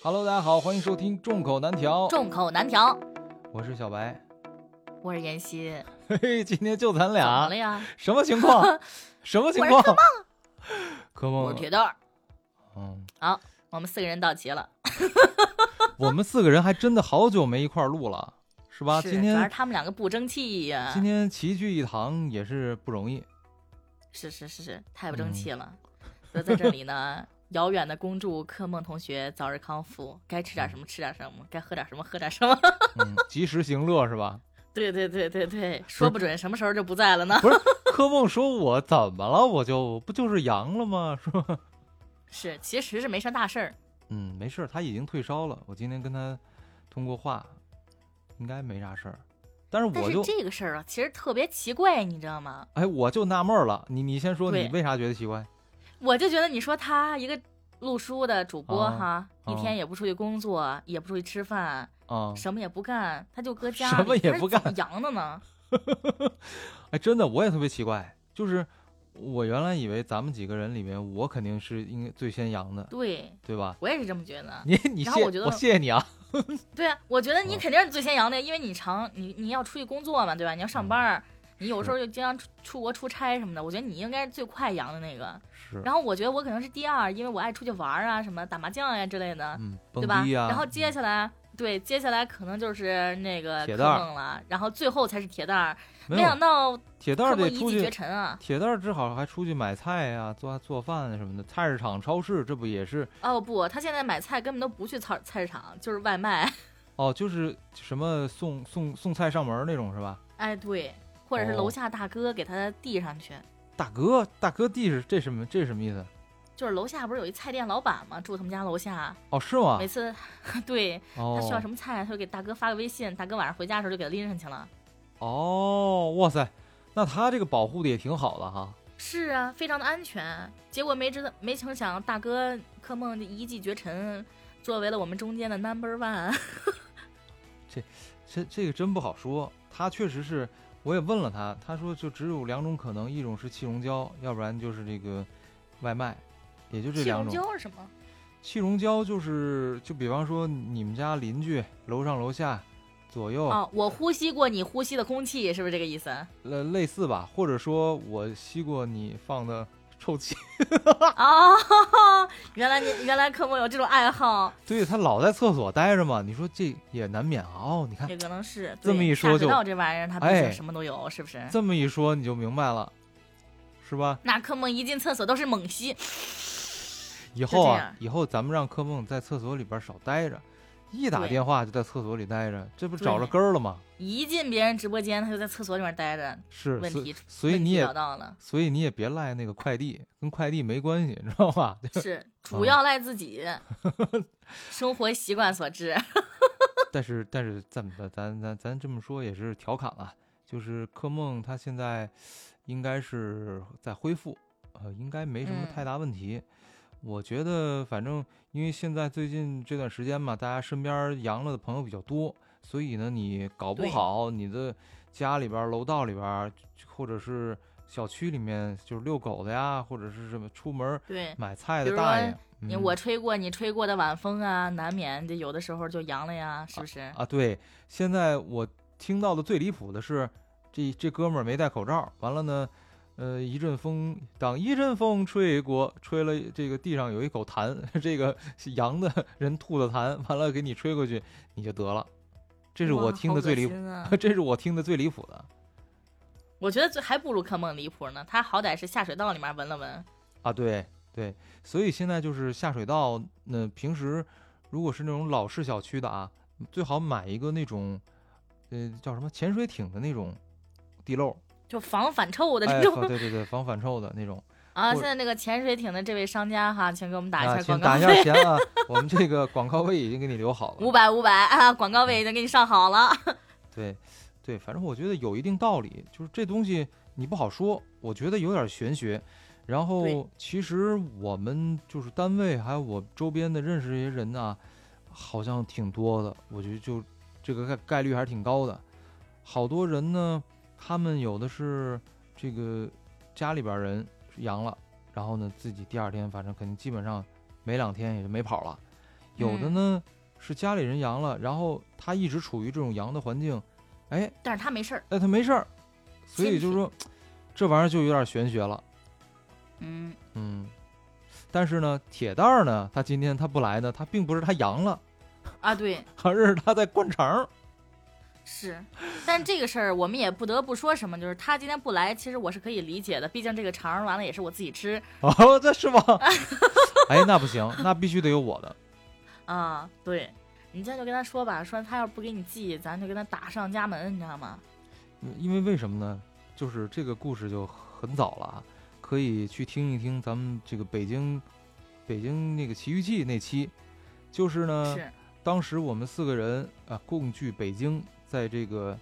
[0.00, 2.96] Hello，大家好，欢迎收听众口难调，众口难调。
[3.52, 4.16] 我是小白，
[5.02, 5.74] 我是妍希，
[6.06, 7.84] 嘿嘿，今天就咱怎么俩了，呀？
[7.96, 8.78] 什么情况？
[9.24, 9.82] 什么情况？
[11.12, 11.96] 科梦，我是铁蛋儿。
[12.76, 13.40] 嗯，好，
[13.70, 14.68] 我们四个人到齐了，
[15.98, 18.34] 我们四个人还真的好久没一块儿录了，
[18.70, 19.00] 是吧？
[19.00, 23.24] 是今天主要是他们两个不争气呀、今天齐聚一堂也是不容易，
[24.12, 25.72] 是是是是，太不争嗯气了。
[26.30, 32.58] 所以在这里呢，遥远的恭祝柯梦同学早日康复，该吃点什么吃点什么，该喝点什么喝点什么。
[33.00, 34.38] 嗯，及时行乐是吧？
[34.74, 37.38] 对对对对对，说不准什么时候就不在了呢。
[37.40, 37.58] 不是，
[37.92, 39.44] 柯梦说我怎么了？
[39.46, 41.18] 我就不就是阳了吗？
[41.24, 41.58] 是吧？
[42.30, 43.74] 是，其实是没啥大事儿。
[44.10, 45.58] 嗯，没事儿，他已经退烧了。
[45.66, 46.38] 我今天跟他
[46.90, 47.44] 通过话，
[48.38, 49.18] 应该没啥事儿。
[49.70, 52.66] 但是我就这个事儿啊，其实特别奇怪，你知道吗？
[52.74, 55.44] 哎，我就纳闷了，你你先说，你为啥觉得奇怪？
[56.00, 57.40] 我就觉得你说他一个
[57.80, 65.40] 录书的主播啊哈，一啊天也不出去工作，也不出去吃饭，啊、什么也不干，他就搁家什么也不干阳的呢？
[66.90, 68.66] 哎，真的，我也特别奇怪，就是
[69.12, 73.76] 我原来以为咱们几个人里面，我肯定是应该最先阳的，对对吧？
[73.80, 74.62] 我也是这么觉得。
[74.64, 76.04] 你你谢然后我觉得谢谢你啊，
[76.74, 80.54] 对啊，我觉得你嗯肯定是最先阳的，因为你常你你要出去工作嘛，对吧？
[80.54, 81.22] 你要上班儿，
[81.58, 85.40] 你有时候就经常出出国出差什么的，我觉得你应该是最快阳的那个。
[85.52, 90.24] 是，然后我觉得我可能是第二，因为我爱出去玩啊，什么打麻将呀、之类的，嗯，蹦对吧？
[90.48, 91.30] 然后接下来。
[91.56, 95.76] 对，接下来可能就是那个铁蛋儿了，然后最后才是铁蛋儿。
[96.06, 98.36] 没想到铁蛋儿柯梦得出一骑绝去，尘啊！
[98.38, 106.48] 铁蛋儿正好还出去买菜呀、做做饭什么的，菜市场、超市，这不也是哦不，他现在买菜根本都不去菜菜市场，就是外卖。
[106.94, 110.16] 哦，就是什么送送送菜上门那种是吧？
[110.36, 110.94] 哎，对，
[111.28, 113.34] 或者是哦楼下大哥给他递上去。
[113.76, 116.04] 大哥，大哥递是这什么这是什么意思？
[116.56, 118.20] 就是楼下不是有一菜店老板吗？
[118.20, 119.86] 住他们家楼下，哦，是吗每？
[119.86, 120.12] 次
[120.66, 124.68] 对哦，他需要什么菜，他就给大哥发个微信，大哥晚上回家的时候就给他拎上去了。
[125.20, 126.50] 哦，哇塞，
[126.94, 128.74] 那他这个保护的也挺好的哈。
[128.96, 130.52] 是啊，非常的安全。
[130.68, 134.26] 结果没知道，没成想大哥柯梦这一骑绝尘，
[134.60, 136.36] 作为了我们中间的 number one。
[137.72, 137.82] 这
[138.26, 140.48] 这这个真不好说，他确实是，
[140.82, 145.24] 我也问了他，他说就只有两种可能，一种是气溶胶，要不然就是这个
[145.80, 146.16] 外卖，
[146.70, 147.34] 也就这气溶两种。
[147.34, 147.76] 胶是什么？
[148.40, 152.62] 气溶胶就是，就比方说你们家邻居楼上楼下
[153.10, 156.10] 左右，哦，我呼吸过你呼吸的空气，是不是这个意思？
[156.44, 159.66] 类，类似吧，或者说我吸过你放的
[160.08, 160.34] 臭气，
[161.16, 167.50] 哦，原来你原来科梦有这种爱好，对他老在厕所待着嘛，你说这也难免啊。
[167.56, 171.46] 哦，你看也可能是这么一说就这玩意儿，他毕哎竟什么都有，是不是？
[171.50, 172.90] 这么一说你就明白了，
[173.86, 174.18] 是吧？
[174.22, 175.94] 那科梦一进厕所都是猛吸，
[177.34, 180.40] 以后啊以后咱们让科梦在厕所里边少待着，
[180.90, 183.78] 一打电话就在厕所里待着，这不找着根儿了吗？
[183.98, 191.78] 一进别人直播间他就在厕所里面待着，是，问题所以你也找到了，所以你也别赖那个快递，跟快递没关系，你知道吧？
[192.00, 193.44] 是主要赖自己，
[194.70, 195.94] 生活习惯所致。
[196.92, 200.14] 但是但是咱们咱咱咱这么说也是调侃啊，
[200.46, 202.08] 就是柯梦他现在
[202.64, 204.38] 应该是在恢复，
[204.72, 206.40] 呃，应该没什么嗯太大问题。
[207.02, 214.74] 我觉得反正因为现在最近这段时间嘛，大家身边阳了的朋友比较多，所以呢，你搞不好你的
[215.12, 216.52] 家里边、楼道里边，
[216.86, 227.00] 或者是小区里面，就是遛狗的呀，或者是什么出门对，买菜的大爷，我吹过你吹过的晚风啊，难免就有的时候就阳了呀，是不是？
[227.16, 228.66] 啊，对，现在我
[228.98, 230.28] 听到的最离谱的是，
[230.72, 232.68] 这这哥们儿没戴口罩，完了呢，
[233.20, 238.34] 呃，一阵风，当一阵风吹过，吹了这个地上有一口痰， 这个
[238.76, 241.20] 羊的人吐的痰，完了给你吹过去，
[241.54, 242.06] 你就得了，
[242.72, 245.44] 这是我听的最离谱，啊 这是我听的最离谱的
[246.60, 250.04] 我觉得这还不如柯梦离谱呢，他好歹是下水道里面闻了闻。
[250.42, 254.24] 啊，对对，所以现在就是下水道，那平时
[254.70, 256.30] 如果是那种老式小区的啊，
[256.70, 258.00] 最好买一个那种，
[258.70, 260.32] 呃，叫什么潜水艇的那种
[261.04, 261.36] 地漏。
[261.68, 264.42] 就防反臭的哎，这种、防对对对，防反臭的那种。
[264.74, 264.94] 啊！
[264.94, 268.56] 现在那个潜水艇的这位商家哈，请给我们打一啊，下请打一下钱啊！
[268.88, 270.86] 我们这个广告位已经给你留好了。
[270.86, 273.10] 五百五百啊，广告位已经给你上好了。
[273.74, 273.96] 对，
[274.40, 276.86] 对，反正我觉得有一定道理，就是这东西
[277.16, 279.20] 你不好说，我觉得有点玄学。
[279.66, 284.56] 然后其实我们就是单位还有我周边的认识这些人啊，
[285.10, 287.02] 好像挺多的，我觉得就
[287.42, 288.80] 这个概概率还是挺高的。
[289.42, 290.40] 好多人呢，
[290.78, 292.00] 他们有的是
[292.36, 292.88] 这个
[293.34, 294.78] 家里边人阳了，
[295.12, 297.24] 然后呢自己第二天反正肯定基本上
[297.64, 298.78] 没两天也就没跑了。
[299.36, 300.02] 有的嗯呢
[300.38, 303.60] 是家里人阳了，然后他一直处于这种阳的环境，
[304.10, 305.66] 哎但是他没事儿，哎他没事儿，
[306.26, 306.90] 所以就是说
[307.54, 308.82] 这玩意儿就有点玄学了。
[309.80, 310.66] 嗯，嗯，
[311.50, 314.98] 但是呢，铁蛋儿呢，他今天他不来呢，他并不是他阳了，
[315.60, 317.48] 啊对，而是他在灌肠。
[318.50, 318.82] 是，
[319.26, 326.02] 但这个事儿我们也不得不说什么，就是他今天不来，其实我是可以理解的，毕竟这个肠儿完了也是我自己吃哦， 这是吗？
[327.10, 328.76] 哎，那不行，那必须得有我的。
[329.44, 329.88] 啊。
[330.02, 330.30] 对，
[330.72, 334.58] 你这样就跟他说吧，说他要是不给你寄，咱就跟他打上家门，你知道吗？
[335.20, 336.20] 嗯因为为什么呢？
[336.56, 337.66] 就是这个故事就
[338.00, 338.62] 很早了啊，
[339.00, 341.40] 可以去听一听咱们这个北京
[342.06, 343.68] 北京那个奇遇记那期，
[344.32, 345.10] 就是呢，是，
[345.44, 348.96] 当时我们四个人啊共聚北京，在这个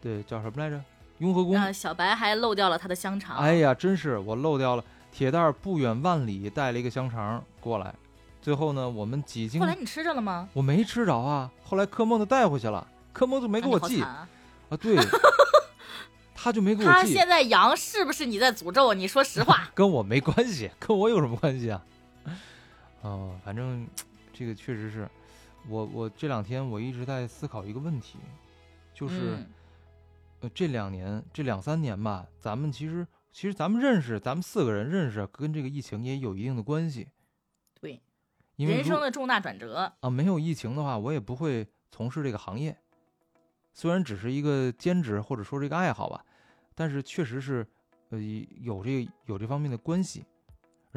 [0.00, 0.80] 对叫什么来着？
[1.18, 1.56] 雍和宫。
[1.56, 3.36] 啊，小白还漏掉了他的香肠。
[3.38, 4.84] 哎呀，真是我漏掉了。
[5.10, 7.94] 铁蛋儿不远万里带了一个香肠过来，
[8.42, 10.46] 最后呢，我们几经后来你吃着了吗？
[10.52, 14.28] 我没吃着啊，后来柯梦就带回去了，柯梦就没给啊我寄啊
[14.68, 14.94] 啊，对，
[16.36, 18.92] 他就没给我寄，他现在阳是不是你在诅咒？
[18.92, 19.66] 你说实话。
[19.74, 21.82] 跟我没关系，跟我有什么关系啊？
[23.00, 23.88] 哦，反正
[24.34, 25.08] 这个确实是
[25.68, 28.18] 我我这两天我一直在思考一个问题，
[28.94, 29.46] 就是、嗯
[30.40, 37.08] 呃这两年这两三年吧，咱们其实其实咱们认识，咱们四个人认识，跟这个疫情也有一定的关系。
[37.80, 38.00] 对，
[38.56, 39.90] 因为人生的重大转折。
[40.00, 42.76] 啊，没有疫情的话，我也不会从事这个行业。
[43.72, 46.24] 虽然只是一个兼职或者说这个爱好吧，
[46.74, 47.66] 但是确实是，
[48.10, 48.18] 呃，
[48.60, 50.24] 有这个有这方面的关系。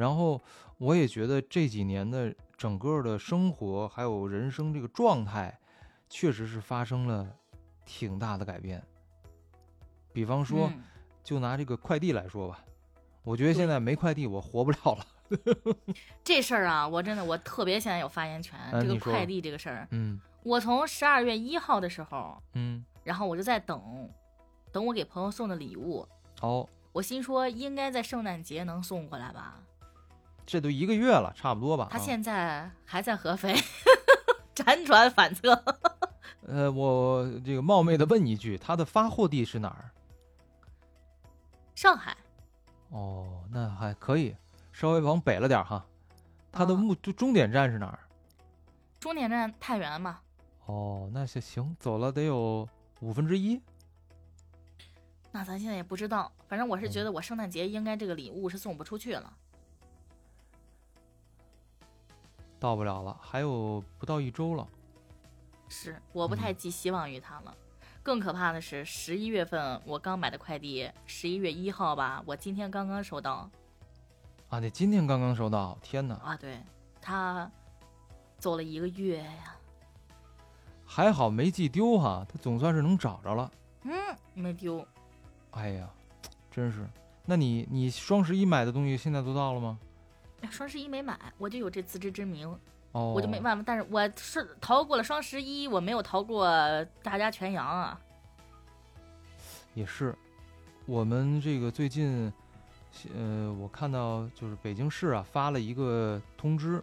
[0.00, 0.40] 然后
[0.78, 5.60] 我也觉得这几年的整个的生活还有人生这个状态，
[6.08, 7.28] 确实是发生了
[7.84, 8.82] 挺大的改变。
[10.10, 10.82] 比方说，嗯
[11.22, 12.64] 就拿这个快递来说吧，
[13.24, 15.06] 我觉得现在没快递我活不了了。
[16.24, 18.58] 这事儿啊，我真的我特别现在有发言权。
[18.80, 24.10] 这个快递这个事儿，嗯我从十二月一号的时候，嗯，然后我就在等，
[24.72, 26.08] 等我给朋友送的礼物。
[26.40, 29.60] 哦，我心说应该在圣诞节能送过来吧。
[30.50, 31.86] 这都一个月了，差不多吧？
[31.92, 33.54] 他啊现在还在合肥，
[34.52, 35.52] 辗转反侧。
[36.44, 39.92] 呃，我这个冒昧的问一句，他的发货地是哪儿？
[41.76, 42.16] 上海
[42.88, 44.34] 哦，那还可以，
[44.72, 45.86] 稍微往北了点哈。
[46.50, 48.00] 他的啊目就终点站是哪儿？
[48.98, 50.18] 终点站太原嘛，
[50.66, 52.68] 哦，那行行，走了得有
[52.98, 53.62] 五分之一。
[55.30, 56.32] 那咱现在也不知道。
[56.48, 59.32] 反正我是嗯觉得我圣诞节应该这个礼物是送不出去了。
[62.60, 64.68] 到不了了，还有不到一周了。
[65.68, 67.56] 是，我不太嗯寄希望于他了。
[68.02, 73.50] 更可怕的是，十一月份我刚买的快递，十一月一号吧，我今天刚刚收到
[74.50, 76.14] 啊，你今天刚刚收到，天哪！
[76.16, 76.60] 啊，对
[77.00, 77.50] 他
[78.38, 79.56] 走了一个月呀，
[80.84, 83.50] 还好没寄丢哈，他总算是能找着了。
[83.82, 83.92] 嗯，
[84.34, 84.86] 没丢，
[85.52, 85.88] 哎呀，
[86.50, 86.86] 真是。
[87.24, 89.78] 那你你双十一买的东西现在都到了吗？
[90.40, 92.48] 哎双十一没买，我就有这自知之明，
[92.92, 93.62] 哦，我就没办法。
[93.66, 96.48] 但是我是逃过了双十一，我没有逃过
[97.02, 98.00] 大家全阳啊。
[99.74, 100.14] 也是，
[100.86, 102.32] 我们这个最近，
[103.14, 106.82] 呃，我看到就是北京市啊发了一个通知，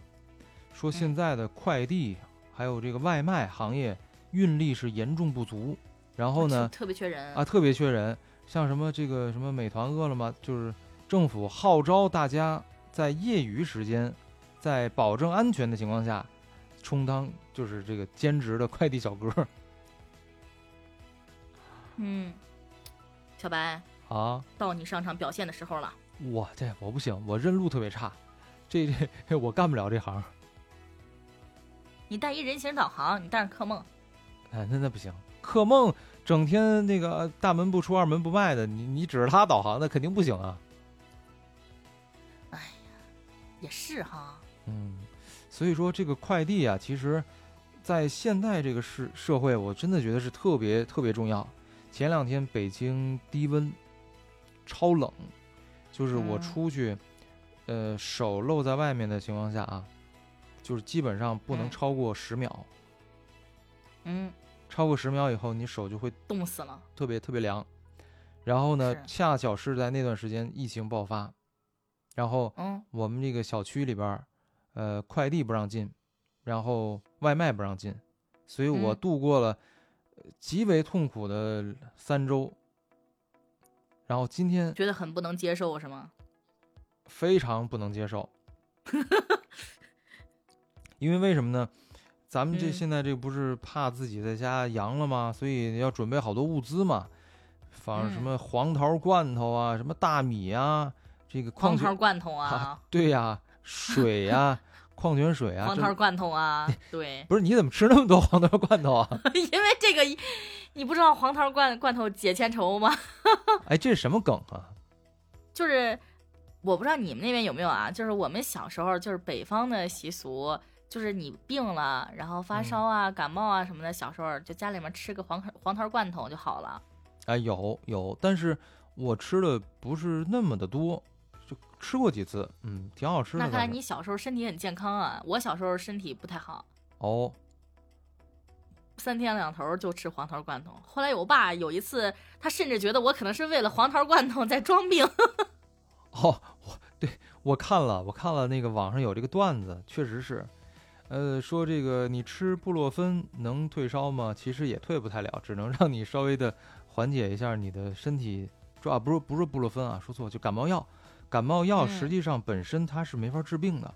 [0.72, 2.16] 说现嗯在的快递
[2.54, 3.96] 还有这个外卖行业
[4.30, 5.76] 运力是严重不足，
[6.16, 10.74] 然后呢特别缺人啊特别缺人，像什么这个什么美团、饿了么，就是
[11.06, 12.62] 政府号召大家
[12.98, 14.12] 在业余时间，
[14.58, 16.26] 在保证安全的情况下，
[16.82, 19.32] 充当就是这个兼职的快递小哥
[21.94, 22.32] 嗯，
[23.36, 24.44] 小白，啊。
[24.58, 25.94] 到你上场表现的时候了。
[26.24, 28.10] 我这我不行，我认路特别差，
[28.68, 28.92] 这
[29.28, 30.20] 这 我干不了这行。
[32.08, 33.80] 你带一人形导航，你带上客梦，
[34.50, 35.12] 哎，那那不行。
[35.40, 40.58] 客梦整天那个大门不出二门不迈的，你你指着他导航，那肯定不行啊。
[43.60, 44.38] 也是哈。
[44.66, 44.98] 嗯，
[45.48, 47.22] 所以说这个快递啊，其实，
[47.82, 51.46] 在现在这个社社会，我真的觉得是特别特别重要。
[51.90, 53.72] 前两天北京低温，
[54.66, 55.10] 超冷，
[55.90, 56.96] 就是我嗯出去，
[57.66, 59.84] 呃，手露在外面的情况下啊，
[60.62, 62.66] 就是基本上不能嗯超过十秒。
[64.04, 64.30] 嗯，
[64.68, 66.78] 超过十秒以后，你手就会冻死了。
[66.94, 67.64] 特别特别凉。
[68.44, 71.30] 然后呢，恰巧是在那段时间疫情爆发，
[72.18, 74.20] 然后嗯，我们这个小区里边，
[74.72, 75.88] 呃，快递不让进，
[76.42, 77.94] 然后外卖不让进，
[78.44, 79.56] 所以我嗯度过了
[80.16, 82.52] 呃极为痛苦的三周。
[84.08, 86.10] 然后今天觉得很不能接受是吗？
[87.06, 88.28] 非常不能接受，
[90.98, 91.68] 因为为什么呢？
[92.26, 95.32] 咱们这嗯现在这不是怕自己在家阳了吗？
[95.32, 97.08] 所以要准备好多物资嘛，
[97.70, 100.92] 放什嗯么黄桃罐头啊，什么大米啊，
[101.28, 104.58] 这个矿泉黄桃罐头啊，对呀、水呀、
[104.94, 109.08] 矿泉水啊， 黄桃罐头啊，对，不是你怎么吃那么多黄桃罐头啊？
[109.34, 110.02] 因为这个，
[110.74, 112.94] 你不知道黄桃罐罐头解千愁吗？
[113.66, 114.70] 哎，这是什么梗啊？
[115.52, 115.98] 就是
[116.62, 120.58] 我不知道你们那边有没有啊，就是我们小时候就是北方的习俗，
[120.88, 126.80] 就是你病了，然后发烧啊、感冒啊什么的，小时候就家里面吃个黄黄桃罐头就好了。
[127.26, 128.56] 哎，有有，但是
[128.94, 131.02] 我吃的不是那么的多，就
[131.80, 133.44] 吃过几次，嗯，挺好吃的。
[133.44, 136.64] 那看来你小时候身体很健康啊，我小时候身体不太好，
[136.98, 137.32] 哦，
[138.96, 140.72] 三天两头就吃黄桃罐头。
[140.86, 145.04] 后来我爸有一次，他甚至觉得我可能是为了黄桃罐头 在装病。
[146.10, 147.08] 哦，我对
[147.42, 150.44] 我看了，我看了那个网上有这个段子，确实是，
[151.08, 154.34] 呃，说这个你吃布洛芬能退烧吗？
[154.36, 156.52] 其实也退不太了，只能让你稍微的
[156.88, 158.48] 缓解一下你的身体。
[158.82, 160.84] 说啊，不是不是布洛芬啊，说错，就感冒药。
[161.28, 161.88] 感冒药嗯。
[161.88, 163.94] 实际上本身它是没法治病的，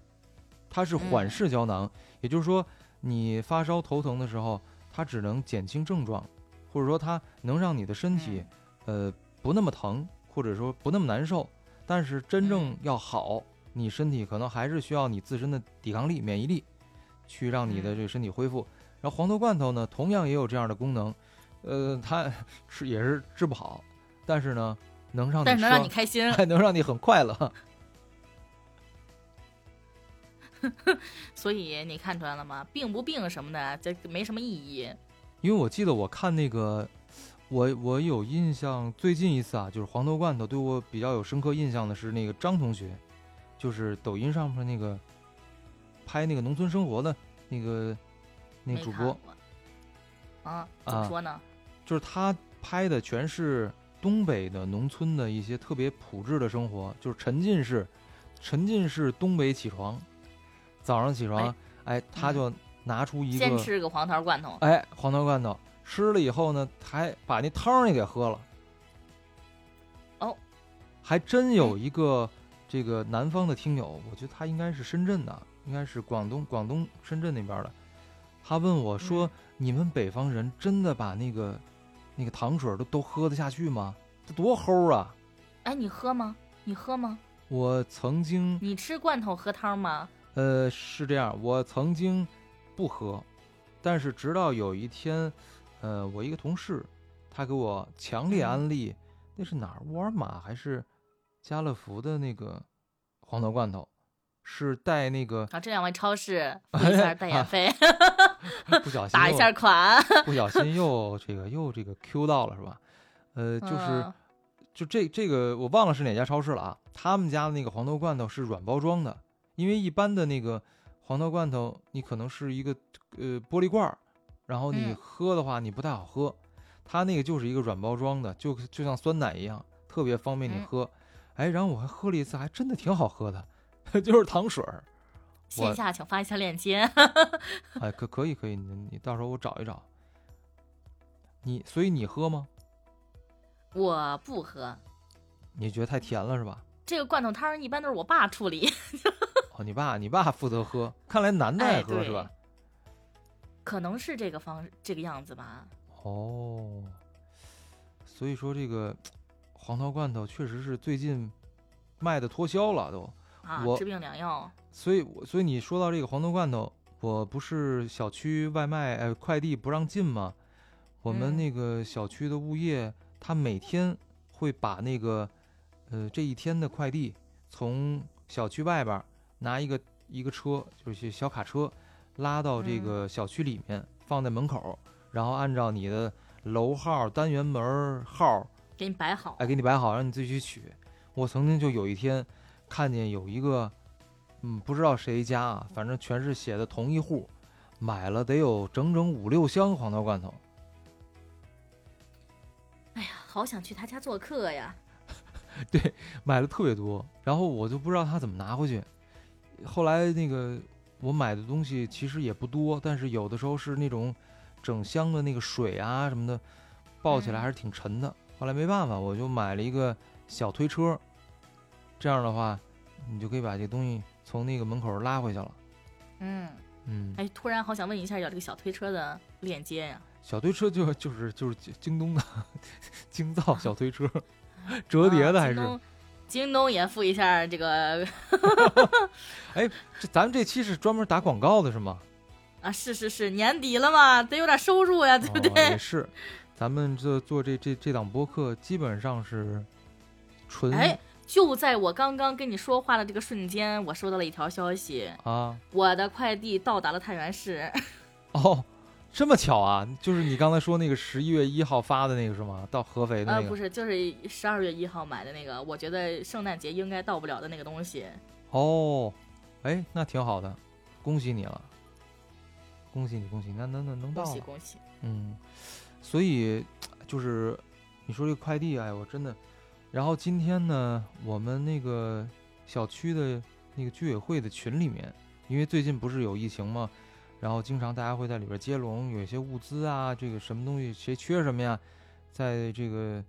[0.71, 1.31] 它是缓嗯。
[1.31, 2.65] 释胶囊，也就是说
[3.01, 4.61] 你发烧头疼的时候，
[4.93, 6.25] 它只能减轻症状，
[6.73, 8.45] 或者说它能让你的身体、
[8.85, 9.13] 呃
[9.43, 11.49] 不那么疼，或者说不那么难受。
[11.85, 16.65] 但是真正要好，你身体可能还是需要你自身的抵抗力、免疫力，
[17.27, 18.67] 去让你的这个身体恢复。
[19.01, 21.13] 然后黄豆罐头呢，同样也有这样的功能，
[21.63, 22.33] 呃，它
[22.69, 23.83] 是也是治不好，
[24.25, 24.79] 但是呢，
[25.13, 26.31] 能让你但是能让你开心。
[26.35, 27.53] 还能让你很快乐。
[31.35, 32.67] 所以你看出来了吗？
[32.73, 34.89] 病不病什么的，这没什么意义。
[35.41, 36.89] 因为我记得我看那个，
[37.49, 42.97] 我我有印象，最近一次啊，就是黄豆罐头对我比较有深刻印象的是那个张同学，
[43.59, 44.97] 就是抖音上面那个
[46.07, 47.15] 拍那个农村生活的
[47.49, 47.97] 那个
[48.63, 49.19] 那个主播，
[50.45, 51.41] 啊，怎么啊说呢？
[51.85, 53.69] 就是他拍的全是
[54.03, 57.87] 东北的农村的一些特别朴质的生活，就是沉浸式，
[58.41, 59.99] 沉浸式东北起床，
[60.83, 61.55] 早上起床，
[61.85, 68.41] 哎，他嗯就拿出一个先，吃个黄桃罐头，哎，黄桃罐头，吃了以后呢，还把那汤也给喝了。
[70.19, 70.37] 哦，
[71.01, 72.29] 还真有一个
[72.69, 77.73] 这个南方的听友，我觉得他应该是深圳的，应该是广东广东深圳那边的。
[78.45, 81.57] 他问我说：“嗯你们北方人真的把那个
[82.15, 83.95] 那个糖水都都喝得下去吗？
[84.27, 85.15] 这多齁啊！”
[85.65, 86.35] 哎，你喝吗？
[86.65, 87.19] 你喝吗？
[87.49, 90.09] 我曾经你吃罐头喝汤吗？
[90.35, 92.27] 呃是这样，我曾经
[92.75, 93.23] 不喝，
[93.83, 95.31] 但是直到有一天，
[95.83, 96.85] 呃，我一个同事
[97.31, 98.95] 他给我强烈嗯安利，
[99.37, 99.83] 那是哪儿？
[99.91, 100.83] 沃尔玛还是
[101.43, 102.63] 家乐福的那个
[103.21, 103.87] 黄桃罐头，
[104.43, 107.71] 是带那个啊，这两位超市付一下代言费，
[108.83, 110.03] 不小心打一又下款。
[110.25, 112.81] 不小心又这个又这个 Q 到了是吧？
[113.35, 114.13] 呃，就是、嗯
[114.75, 116.79] 就这这个我忘了是哪家超市了啊。
[116.95, 119.15] 他们家的那个黄豆罐头是软包装的，
[119.55, 120.63] 因为一般的那个
[121.03, 122.75] 黄豆罐头你可能是一个
[123.19, 123.99] 呃玻璃罐儿，
[124.47, 126.35] 然后你嗯喝的话你不太好喝。
[126.87, 130.91] 他那个就是一个软包装的，就就像酸奶一样，特别方便你嗯喝。
[131.35, 133.45] 哎，然后我还喝了一次，还真的挺好喝的，
[134.01, 134.83] 就是糖水儿。
[135.53, 136.81] 线下请发一下链接。
[137.81, 139.83] 哎，可可以可以，你你到时候我找一找。
[141.43, 142.47] 你所以你喝吗？
[143.75, 144.77] 我不喝
[145.55, 146.63] 你觉得太甜了是吧？
[146.87, 148.69] 这个罐头汤，一般都是我爸处理，
[149.57, 152.31] 哦，你爸你爸负责喝，看来男的爱喝是吧？
[153.65, 155.67] 可能是这个方这个样子吧。
[156.03, 156.83] 哦，
[158.05, 158.95] 所以说这个
[159.53, 161.31] 黄桃罐头确实是最近
[161.99, 163.09] 卖的脱销了都。
[163.65, 164.51] 我，啊治病良药。
[164.71, 170.33] 所以我所以你说到这个黄桃罐头，我不是小区外卖呃快递不让进吗？
[171.03, 173.97] 我们嗯那个小区的物业，他每天
[174.31, 175.29] 会把那个
[175.91, 177.13] 呃这一天的快递
[177.51, 179.05] 从小区外边儿
[179.41, 179.79] 拿一个
[180.09, 181.71] 一个车，就是小卡车，
[182.17, 184.79] 拉到这嗯个小区里面，放在门口，
[185.11, 186.13] 然后按照你的
[186.45, 189.37] 楼号、单元门儿号，给你摆好。
[189.41, 190.73] 哎，给你摆好，让你自己去取。
[191.15, 192.25] 我曾经就有一天
[192.73, 193.71] 看见有一个，
[194.41, 197.29] 嗯，不知道谁家啊，反正全是写的同一户，
[197.79, 200.33] 买了得有整整五六箱黄桃罐头。
[202.95, 204.75] 哎呀，好想去他家做客呀！
[205.71, 205.93] 对
[206.25, 208.83] 买了特别多，然后我就不知道他怎么拿回去。
[209.67, 210.59] 后来那个
[210.99, 214.17] 我买的东西其实也不多，但是有的时候是那种
[214.63, 216.41] 整箱的那个水啊什么的，
[217.03, 218.17] 抱起来嗯还是挺沉的。
[218.39, 219.95] 后来没办法，我就买了一个
[220.27, 220.99] 小推车，
[222.03, 222.59] 这样的话，
[223.09, 225.51] 你就可以把这东西从那个门口拉回去了。
[226.19, 226.49] 嗯，
[226.87, 230.01] 嗯，哎，突然好想问一下，有这个小推车的链接呀？
[230.21, 232.21] 小推车就就是就是京京东的
[233.09, 234.11] 京造小推车，
[234.89, 235.61] 折叠的还是？
[235.61, 235.81] 啊京东
[236.27, 238.05] 京东也付一下这个
[239.55, 239.69] 哎
[240.01, 241.99] 这咱们这期是专门打广告的是吗？
[242.63, 245.71] 啊，是是是，年底了嘛，得有点收入呀，对不哦、对？
[245.71, 246.09] 也是，
[246.57, 249.65] 咱们这做这这这档播客基本上是
[250.49, 250.99] 纯哎，
[251.33, 257.73] 就在我刚刚跟你说话的这个瞬间，我收到了一条消息，啊我的快递到达了太原市。
[258.33, 258.63] 哦，
[259.11, 259.89] 这么巧啊！
[260.03, 262.69] 就是你刚才说那个十一月一号发的那个是吗？
[262.71, 263.49] 到合肥的那呃，个？
[263.49, 268.05] 不是，就是十二月一号买的那个，我觉得圣诞节应该到不了的那个东西。
[268.51, 269.11] 哦，
[269.63, 270.55] 哎，那挺好的，
[271.03, 271.59] 恭喜你了，
[272.93, 274.77] 恭喜你，恭喜你，那那那能到了，恭喜恭喜！
[275.01, 275.35] 嗯，
[276.03, 276.63] 所以
[277.07, 277.59] 就是
[278.05, 279.35] 你说这个快递，哎，我真的，
[279.93, 282.27] 然后今天呢，我们那个
[282.65, 283.43] 小区的
[283.75, 285.15] 那个居委会的群里面，
[285.49, 286.91] 因为最近不是有疫情嘛？
[287.39, 291.79] 然后经常大家会在里边接龙，有一些物资啊，这个什么东西谁缺什么呀，
[292.31, 293.23] 在这个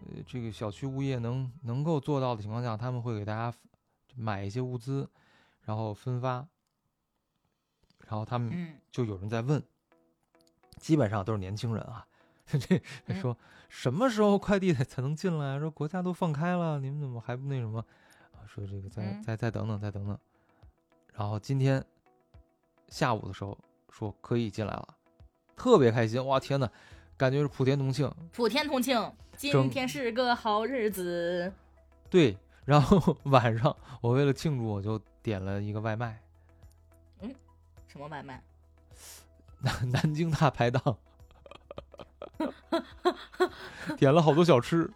[0.00, 3.56] 呃这个小区物业能能够做到的情况下，他们会给大家
[4.14, 5.08] 买一些物资，
[5.62, 6.46] 然后分发。
[8.06, 9.62] 然后他们嗯，就有人在问，
[10.76, 12.06] 基本上都是年轻人啊，
[12.58, 13.36] 这嗯说
[13.68, 15.58] 什么时候快递才才能进来？
[15.58, 17.78] 说国家都放开了，你们怎么还不那什么？
[18.32, 20.18] 啊，说这个再嗯再再等等，再等等。
[21.14, 21.84] 然后今天
[22.88, 23.56] 下午的时候
[23.90, 24.96] 说可以进来了，
[25.56, 26.68] 特别开心，哇天呐，
[27.16, 28.10] 感觉是普天同庆。
[28.32, 31.52] 普天同庆，今天是个好日子。
[32.08, 36.20] 对，然后 晚上我为了庆祝，我就点了一个外卖，
[37.20, 37.34] 嗯
[37.86, 38.42] 什么外卖？
[39.62, 40.96] 南南京大排档，
[43.96, 44.90] 点了好多小吃。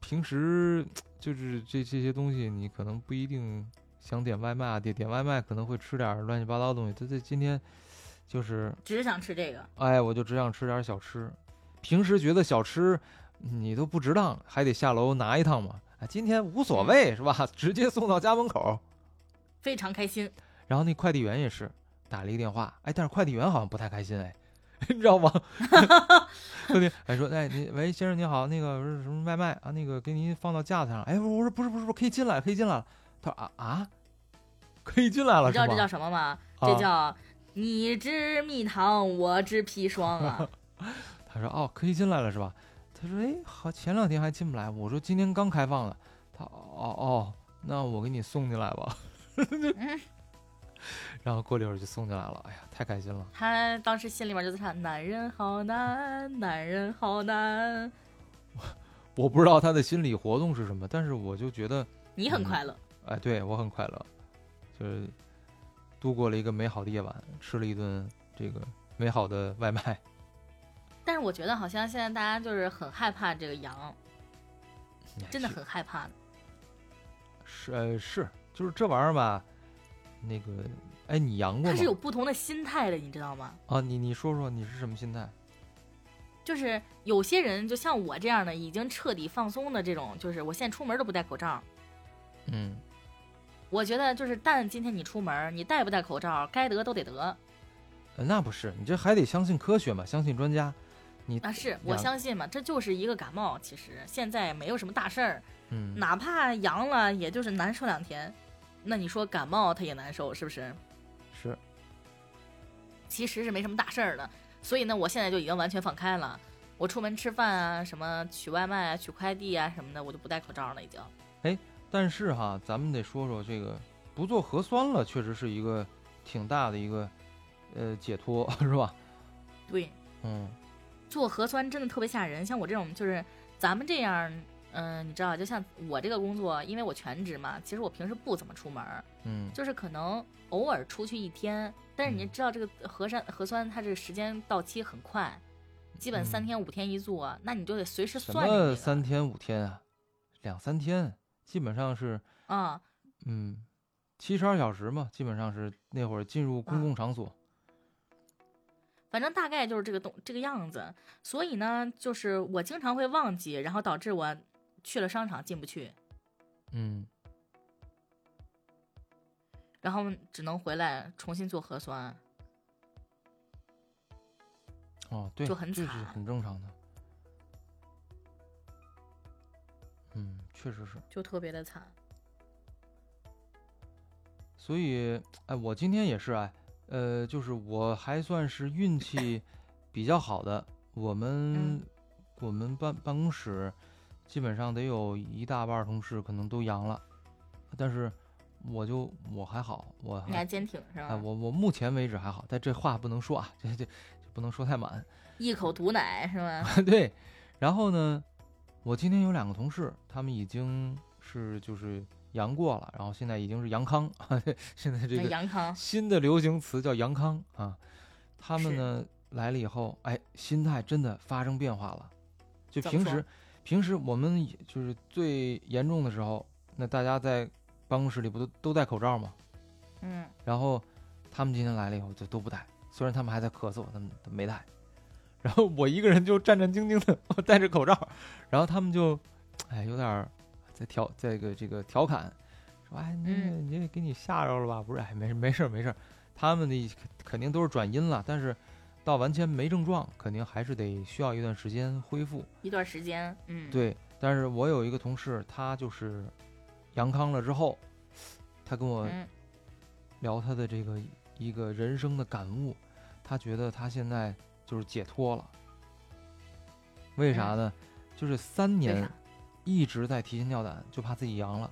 [0.00, 0.84] 平时
[1.18, 3.66] 就是这这些东西，你可能不一定
[4.00, 6.92] 想点外卖啊，点点外卖可能会吃点乱七八糟的东西。
[6.92, 7.60] 他这今天
[8.28, 9.64] 就是，只想吃这个。
[9.76, 11.30] 哎，我就只想吃点小吃。
[11.80, 12.98] 平时觉得小吃
[13.38, 15.80] 你都不值当，还得下楼拿一趟嘛。
[16.00, 17.34] 啊，今天无所谓、是吧？
[17.56, 18.78] 直接送到家门口。
[19.62, 20.30] 非常开心，
[20.66, 21.70] 然后那快递员也是
[22.10, 24.34] 打了一个电话，哎，但是快递员好像不太开心，哎，
[24.94, 25.32] 你知道吗？
[26.66, 29.70] 快递哎说，哎，你喂，先生你好，那个是什么外卖啊？
[29.70, 31.02] 那个给您放到架子上。
[31.02, 32.86] 哎，我说不是不是不是，可以进来，可以进来了。
[33.22, 33.88] 他说啊啊，
[34.82, 35.48] 可以进来了？
[35.48, 36.38] 你知道这叫什么吗？
[36.58, 37.14] 啊这叫
[37.52, 40.48] 你知蜜糖，我知砒霜啊！
[41.28, 42.52] 他说哦，可以进来了是吧？
[43.00, 45.96] 他说哎，好，前两天还进不来，我说今天刚开放了。
[46.36, 46.50] 他哦
[46.98, 48.96] 哦，那我给你送进来吧。
[49.36, 50.00] 嗯
[51.22, 53.26] 然后过了一会儿就送进来了，哎呀，太开心了。
[53.32, 57.90] 他当时心里面就在唱：“男人好难，男人好难。
[58.54, 58.62] 我
[59.16, 64.06] 我不知道他的心理活动是什么，但是我就觉得，”你很快乐，哎，对我很快乐，
[64.78, 65.08] 就是
[65.98, 68.60] 度过了一个美好的夜晚，吃了一顿这个
[68.96, 69.98] 美好的外卖。
[71.04, 73.94] 但是我觉得好像现在大家就是很害怕这个羊，
[75.20, 76.08] 哎真的很害怕。
[77.44, 79.44] 是呃是，就是这玩意儿吧，
[80.28, 80.64] 那个，
[81.06, 81.84] 哎，你阳过吗他是？
[81.84, 83.54] 有不同的心态的，你知道吗？
[83.66, 85.28] 啊，你你说说你是什么心态？
[86.44, 91.62] 就是有些人就像我这样的，已经彻底放松的这种，就是我现在出门都不戴口罩。
[92.52, 92.76] 嗯，
[93.70, 97.36] 我觉得就是，但今天你出门，你戴不戴口罩，该得都得得
[98.16, 100.72] 呃那不是，你这还得相信科学嘛，相信专家。
[101.26, 101.50] 你啊！
[101.50, 108.30] 是我相信嘛，这就是一个感冒，其实现在没有什么大事儿，嗯，哪怕阳了，也就是难受两天。
[108.84, 110.72] 那你说感冒他也难受，是不是？
[111.42, 111.58] 是
[113.08, 114.30] 其实是没什么大事儿的。
[114.62, 116.38] 所以呢，我现在就已经完全放开了。
[116.76, 121.00] 我出门吃饭啊，什么取外卖啊、取快递啊什么的，我就不戴口罩了，已经。
[121.90, 123.78] 但是哈，咱们得说说这个
[124.14, 125.86] 不做核酸了，确实是一个
[126.24, 127.08] 挺大的一个
[127.76, 128.92] 呃解脱，是吧？
[129.68, 129.88] 对，
[130.22, 130.48] 嗯
[131.08, 132.44] 做核酸真的特别吓人。
[132.44, 133.24] 像我这种，就是
[133.58, 134.32] 咱们这样，
[134.74, 138.84] 嗯、你知道，就像我这个工作，因为我全职嘛，其实我平时不怎么出门，
[139.22, 141.72] 嗯，就是可能偶尔出去一天。
[141.96, 145.40] 但是你嗯知道，这个核酸核酸它这个时间到期很快，
[145.98, 149.80] 基本三嗯天五天一做，那你就得随时算着这个么三天五天啊，
[150.42, 152.80] 两三天，基本上是啊、
[153.26, 153.64] 嗯
[154.18, 157.32] 七十二小时嘛，基本上是那会儿进入公啊共场所。
[159.10, 160.92] 反正大概就是这个东这个样子。
[161.22, 164.36] 所以呢，就是我经常会忘记，然后导致我
[164.84, 165.90] 去了商场进不去，
[166.72, 167.04] 嗯，
[169.80, 172.14] 然后只能回来重新做核酸。
[175.08, 176.68] 哦，对，就很这是惨很正常的。
[180.14, 181.00] 嗯，确实是。
[181.08, 181.90] 就特别的惨。
[184.56, 186.52] 所以哎，我今天也是哎，
[186.88, 189.42] 呃，就是我还算是运气
[189.90, 191.82] 比较好的，我们、嗯
[192.40, 193.72] 我们办办公室
[194.26, 197.00] 基本上得有一大半同事可能都阳了，
[197.76, 198.10] 但是
[198.70, 201.08] 我就我还好，我还你还坚挺是吧？
[201.10, 203.90] 哎，我我目前为止还好，但这话不能说啊，这这这
[204.32, 205.04] 不能说太满。
[205.38, 206.64] 一口毒奶是吗？
[206.86, 207.12] 对，
[207.58, 208.22] 然后呢，
[208.82, 214.10] 我今天有两个同事，他们已经是就是阳过了，然后现在已经是阳康，
[214.74, 217.76] 现在这个阳康，新的流行词叫阳康啊。
[218.38, 222.10] 他们呢来了以后，哎，心态真的发生变化了。
[222.70, 223.24] 就平时
[223.64, 226.44] 平时我们就是最严重的时候，
[226.76, 227.48] 那大家在
[227.88, 229.32] 办公室里不都都戴口罩吗？
[230.02, 230.80] 嗯，然后
[231.32, 234.62] 他们今天来了以后就都不戴，虽然他们还在咳嗽，他们都没戴。
[235.40, 238.08] 然后我一个人就战战兢兢的，我戴着口罩，
[238.50, 239.18] 然后他们就，
[239.68, 240.26] 哎，有点
[240.72, 242.30] 在调，在这个这个调侃，
[242.88, 244.82] 说，哎，那个嗯你也给你吓着了吧？
[244.82, 245.94] 不是，哎，没事没事没事，
[246.34, 246.90] 他们的
[247.24, 248.54] 肯定都是转阴了，但是
[249.04, 252.44] 到完全没症状，肯定还是得需要一段时间恢复。
[252.62, 256.24] 一段时间，嗯，，对，但是我有一个同事，他就是
[256.94, 257.78] 阳康了之后，
[258.64, 259.28] 他跟我嗯
[260.20, 261.00] 聊他的这个
[261.36, 262.74] 一个人生的感悟，
[263.22, 265.50] 他觉得他现在就是解脱了。
[267.16, 267.72] 为啥呢？
[268.16, 269.08] 就是三年？
[269.64, 271.70] 一直在提心吊胆，就怕自己阳了。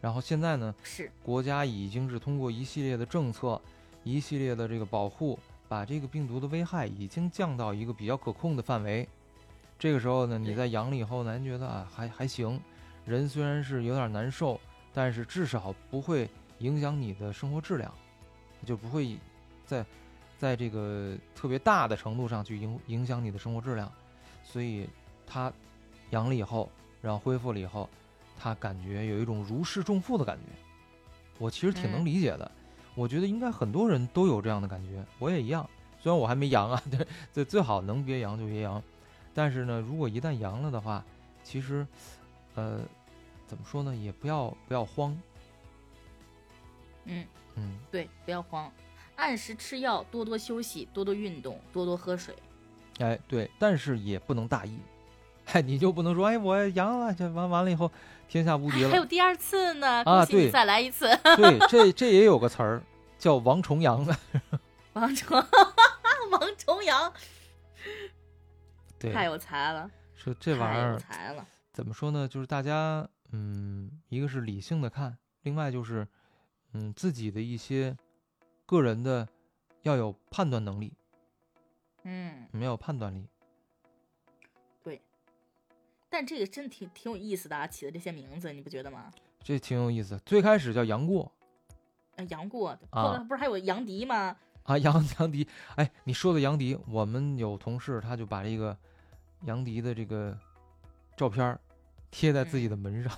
[0.00, 3.60] 然后现在呢，是，国家已经是通过一系列的政策，
[4.04, 5.38] 一系列的这个保护，
[5.70, 9.08] 把这个病毒的危害已经降到一个比较可控的范围。
[9.78, 12.60] 这个时候呢，你在阳了以后呢，人觉得啊还还行，
[13.06, 14.60] 人虽然是有点难受，
[14.92, 16.28] 但是至少不会
[16.58, 17.94] 影响你的生活质量，
[18.66, 19.16] 就不会
[19.64, 19.86] 在
[20.36, 23.90] 在这个特别大的程度上去影影响你的生活质量。
[24.42, 24.88] 所以
[25.24, 25.52] 他
[26.10, 26.68] 阳了以后，
[27.00, 27.88] 然后恢复了以后，
[28.36, 30.42] 他感觉有一种如释重负的感觉。
[31.38, 32.50] 我其实挺能嗯理解的，
[33.00, 35.66] 我觉得应该很多人都有这样的感觉，我也一样。
[36.02, 38.82] 虽然我还没阳啊， 对，最最好能别阳就别阳，
[39.32, 41.02] 但是呢，如果一旦阳了的话，
[41.42, 41.86] 其实，
[42.54, 42.80] 呃，
[43.46, 45.18] 怎么说呢，也不要不要慌，
[47.06, 48.70] 嗯，嗯，对，不要慌，
[49.16, 52.34] 按时吃药，多多休息，多多运动，多多喝水。
[52.98, 54.78] 哎，对，但是也不能大意，
[55.46, 57.90] 哎，你就不能说，哎，我阳了，这完完了以后
[58.28, 61.08] 天下无敌了还有，第二次呢，啊恭喜你对再来一次。
[61.36, 62.82] 对，这这也有个词儿
[63.20, 64.16] 叫王重阳的，
[64.94, 65.36] 王重
[66.32, 67.12] 王重阳
[68.98, 71.46] 对，太有才了，说这玩意儿才了。
[71.72, 72.26] 怎么说呢？
[72.26, 76.08] 就是大家，嗯，一个是理性的看，另外就是，
[76.72, 77.96] 嗯，自己的一些
[78.64, 79.28] 个人的
[79.82, 80.94] 要有判断能力，
[82.04, 83.28] 嗯，没有判断力。
[84.82, 85.00] 对
[86.08, 89.12] 但这个真挺挺有意思的啊，起的这些名字，你不觉得吗？
[89.44, 90.18] 这挺有意思。
[90.24, 91.39] 最开始叫杨过呃，
[92.28, 94.36] 杨过，啊后来不是还有杨迪吗？
[94.64, 95.46] 啊，杨杨迪。
[95.76, 98.76] 哎，你说的杨迪，我们有同事他就把这个
[99.42, 100.36] 杨迪的这个
[101.16, 101.58] 照片
[102.10, 103.12] 贴在自己的门上。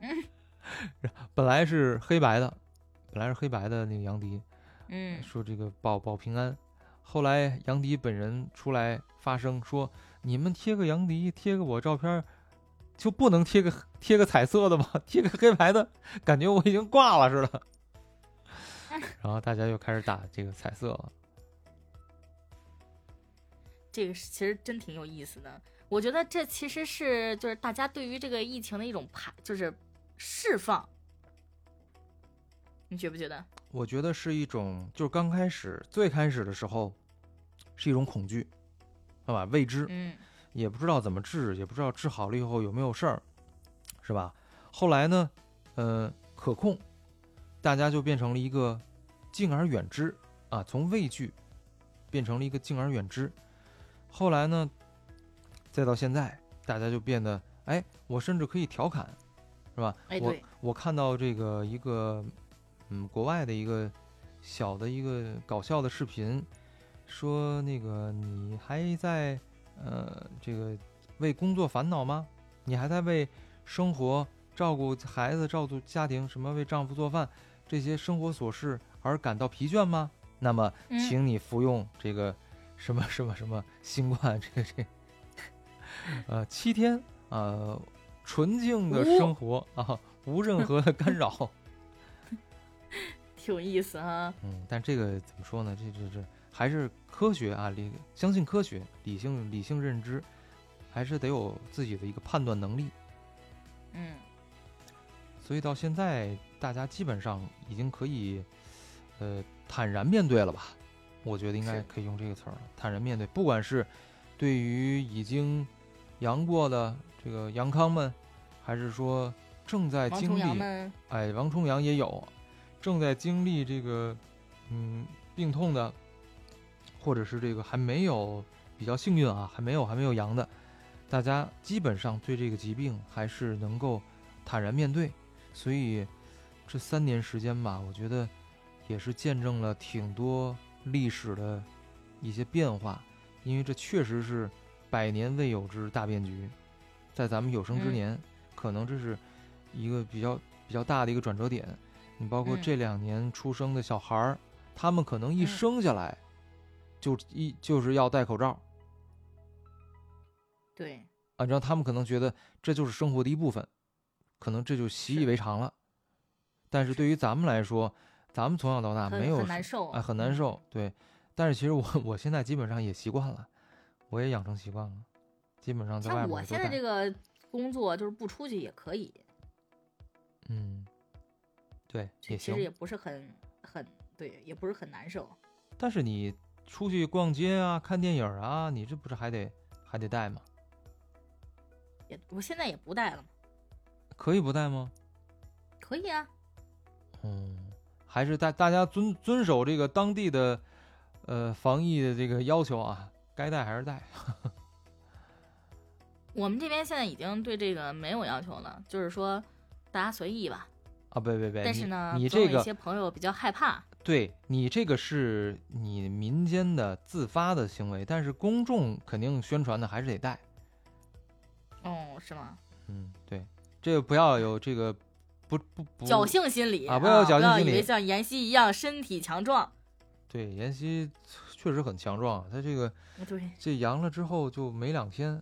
[0.00, 0.24] 嗯
[1.34, 2.56] 本来是黑白的，
[3.10, 4.40] 本来是黑白的那个杨迪，
[4.88, 6.56] 嗯，说这个保保平安。
[7.02, 9.90] 后来杨迪本人出来发声说
[10.22, 12.24] ：“你们贴个杨迪，贴个我照片儿，
[12.96, 14.88] 就不能贴个贴个彩色的吗？
[15.06, 15.90] 贴个黑白的，
[16.24, 17.62] 感觉我已经挂了似的。
[19.22, 21.12] ”然后大家又开始打这个彩色了。
[23.90, 25.60] 这个是其实真挺有意思的。
[25.88, 29.72] 我觉得这其实是就是大家对于这个疫情的一种排，就是
[30.16, 30.88] 释放。
[32.88, 33.44] 你觉不觉得？
[33.70, 36.92] 我觉得是一种，就是刚开始最开始的时候，
[37.76, 38.46] 是一种恐惧，
[39.26, 39.44] 好吧？
[39.50, 40.14] 未知，嗯
[40.52, 43.22] 也不知道怎么治，也不知道治好了以后有没有事儿，
[44.02, 44.32] 是吧？
[44.70, 45.30] 后来呢，
[45.74, 46.78] 呃，可控，
[47.60, 48.80] 大家就变成了一个
[49.32, 50.14] 敬而远之
[50.50, 51.32] 啊，从畏惧
[52.10, 53.32] 变成了一个敬而远之。
[54.10, 54.70] 后来呢，
[55.70, 59.08] 再到现在，大家就变得，哎，我甚至可以调侃，
[59.74, 59.94] 是吧？
[60.20, 62.22] 我我看到这个一个，
[62.90, 63.90] 嗯，国外的一个
[64.42, 66.44] 小的一个搞笑的视频，
[67.06, 69.40] 说那个你还在
[69.84, 70.76] 呃这个
[71.18, 72.26] 为工作烦恼吗？
[72.64, 73.28] 你还在为
[73.64, 77.28] 生活照顾孩子、照顾家庭，什么为丈夫做饭
[77.66, 80.10] 这些生活琐事而感到疲倦吗？
[80.38, 82.34] 那么，嗯请你服用这个
[82.76, 84.88] 什么什么什么新冠这个这个
[86.26, 87.80] 呃七天呃
[88.24, 91.50] 纯净的生活啊，无任何的干扰。
[93.36, 94.32] 挺有意思哈。
[94.42, 95.76] 嗯，但这个怎么说呢？
[95.76, 100.22] 这这这还是科学啊，理相信科学，理性理性认知，
[100.92, 102.88] 还是得有自己的一个判断能力。
[103.94, 104.14] 嗯，
[105.40, 108.44] 所以到现在大家基本上已经可以，
[109.18, 110.68] 呃，坦然面对了吧？
[111.24, 113.26] 我觉得应该可以用这个词儿了，坦然面对。
[113.28, 113.86] 不管是
[114.36, 115.66] 对于已经
[116.18, 118.12] 阳过的这个阳康们，
[118.64, 119.32] 还是说
[119.66, 120.60] 正在经历
[121.08, 122.26] 哎，王重阳也有，
[122.80, 124.16] 正在经历这个
[124.70, 125.92] 嗯病痛的，
[127.02, 128.44] 或者是这个还没有
[128.78, 130.48] 比较幸运啊，还没有还没有阳的，
[131.10, 134.00] 大家基本上对这个疾病还是能够
[134.44, 135.10] 坦然面对。
[135.52, 136.06] 所以
[136.66, 138.28] 这三年时间吧，我觉得
[138.86, 141.62] 也是见证了挺多历史的
[142.20, 143.02] 一些变化，
[143.42, 144.48] 因为这确实是
[144.88, 146.48] 百年未有之大变局，
[147.12, 148.18] 在咱们有生之嗯年，
[148.54, 149.18] 可能这是
[149.74, 150.36] 一个比较
[150.68, 151.68] 比较大的一个转折点。
[152.16, 154.38] 你包括嗯这两年出生的小孩儿，
[154.74, 156.16] 他们可能一嗯生下来
[157.02, 158.56] 就一就是要戴口罩
[160.74, 161.04] 对，
[161.36, 163.66] 啊，然后他们可能觉得这就是生活的一部分，
[164.38, 165.74] 可能这就习以为常了。
[166.70, 167.92] 但是对于咱们来说，
[168.32, 170.34] 咱们从小到大没有很难受，哎，很难嗯。
[170.34, 170.90] 受，对。
[171.34, 173.48] 但是其实我我现在基本上也习惯了，
[174.08, 174.92] 我也养成习惯了，
[175.60, 177.12] 基本上在外像我现在这个
[177.50, 179.12] 工作，就是不出去也可以，
[180.48, 180.86] 嗯，
[181.88, 182.38] 对，也行。
[182.38, 183.28] 其实也不是很
[183.60, 183.84] 很
[184.16, 185.28] 对，也不是很难受。
[185.76, 186.32] 但是你
[186.66, 189.50] 出去逛街啊、看电影啊，你这不是还得
[189.86, 190.40] 还得带吗？
[192.08, 193.24] 也我现在也不带了，
[194.16, 194.90] 可以不带吗？
[195.80, 196.26] 可以啊。
[197.22, 197.56] 嗯，
[198.06, 200.60] 还是大大家遵遵守这个当地的
[201.26, 204.02] 呃防疫的这个要求啊，该带还是带。
[206.34, 209.42] 我们这边现在已经对这个没有要求了，就是说
[209.90, 210.66] 大家随意吧。
[211.10, 220.38] 啊，别别别，但是呢，你这个有一些朋友比较害怕，对你这个是你民间的自发的行为，但是公众肯定宣传的还是得戴。
[221.82, 222.58] 哦，是吗？
[222.88, 223.44] 嗯，对，
[223.80, 224.92] 这个不要有这个
[225.48, 229.70] 不不不侥幸心理啊不要侥幸心理以为像妍希一样身体强壮。
[230.28, 231.08] 对，妍希
[231.56, 232.92] 确实很强壮，她这个
[233.28, 235.40] 对，这阳了之后就没两天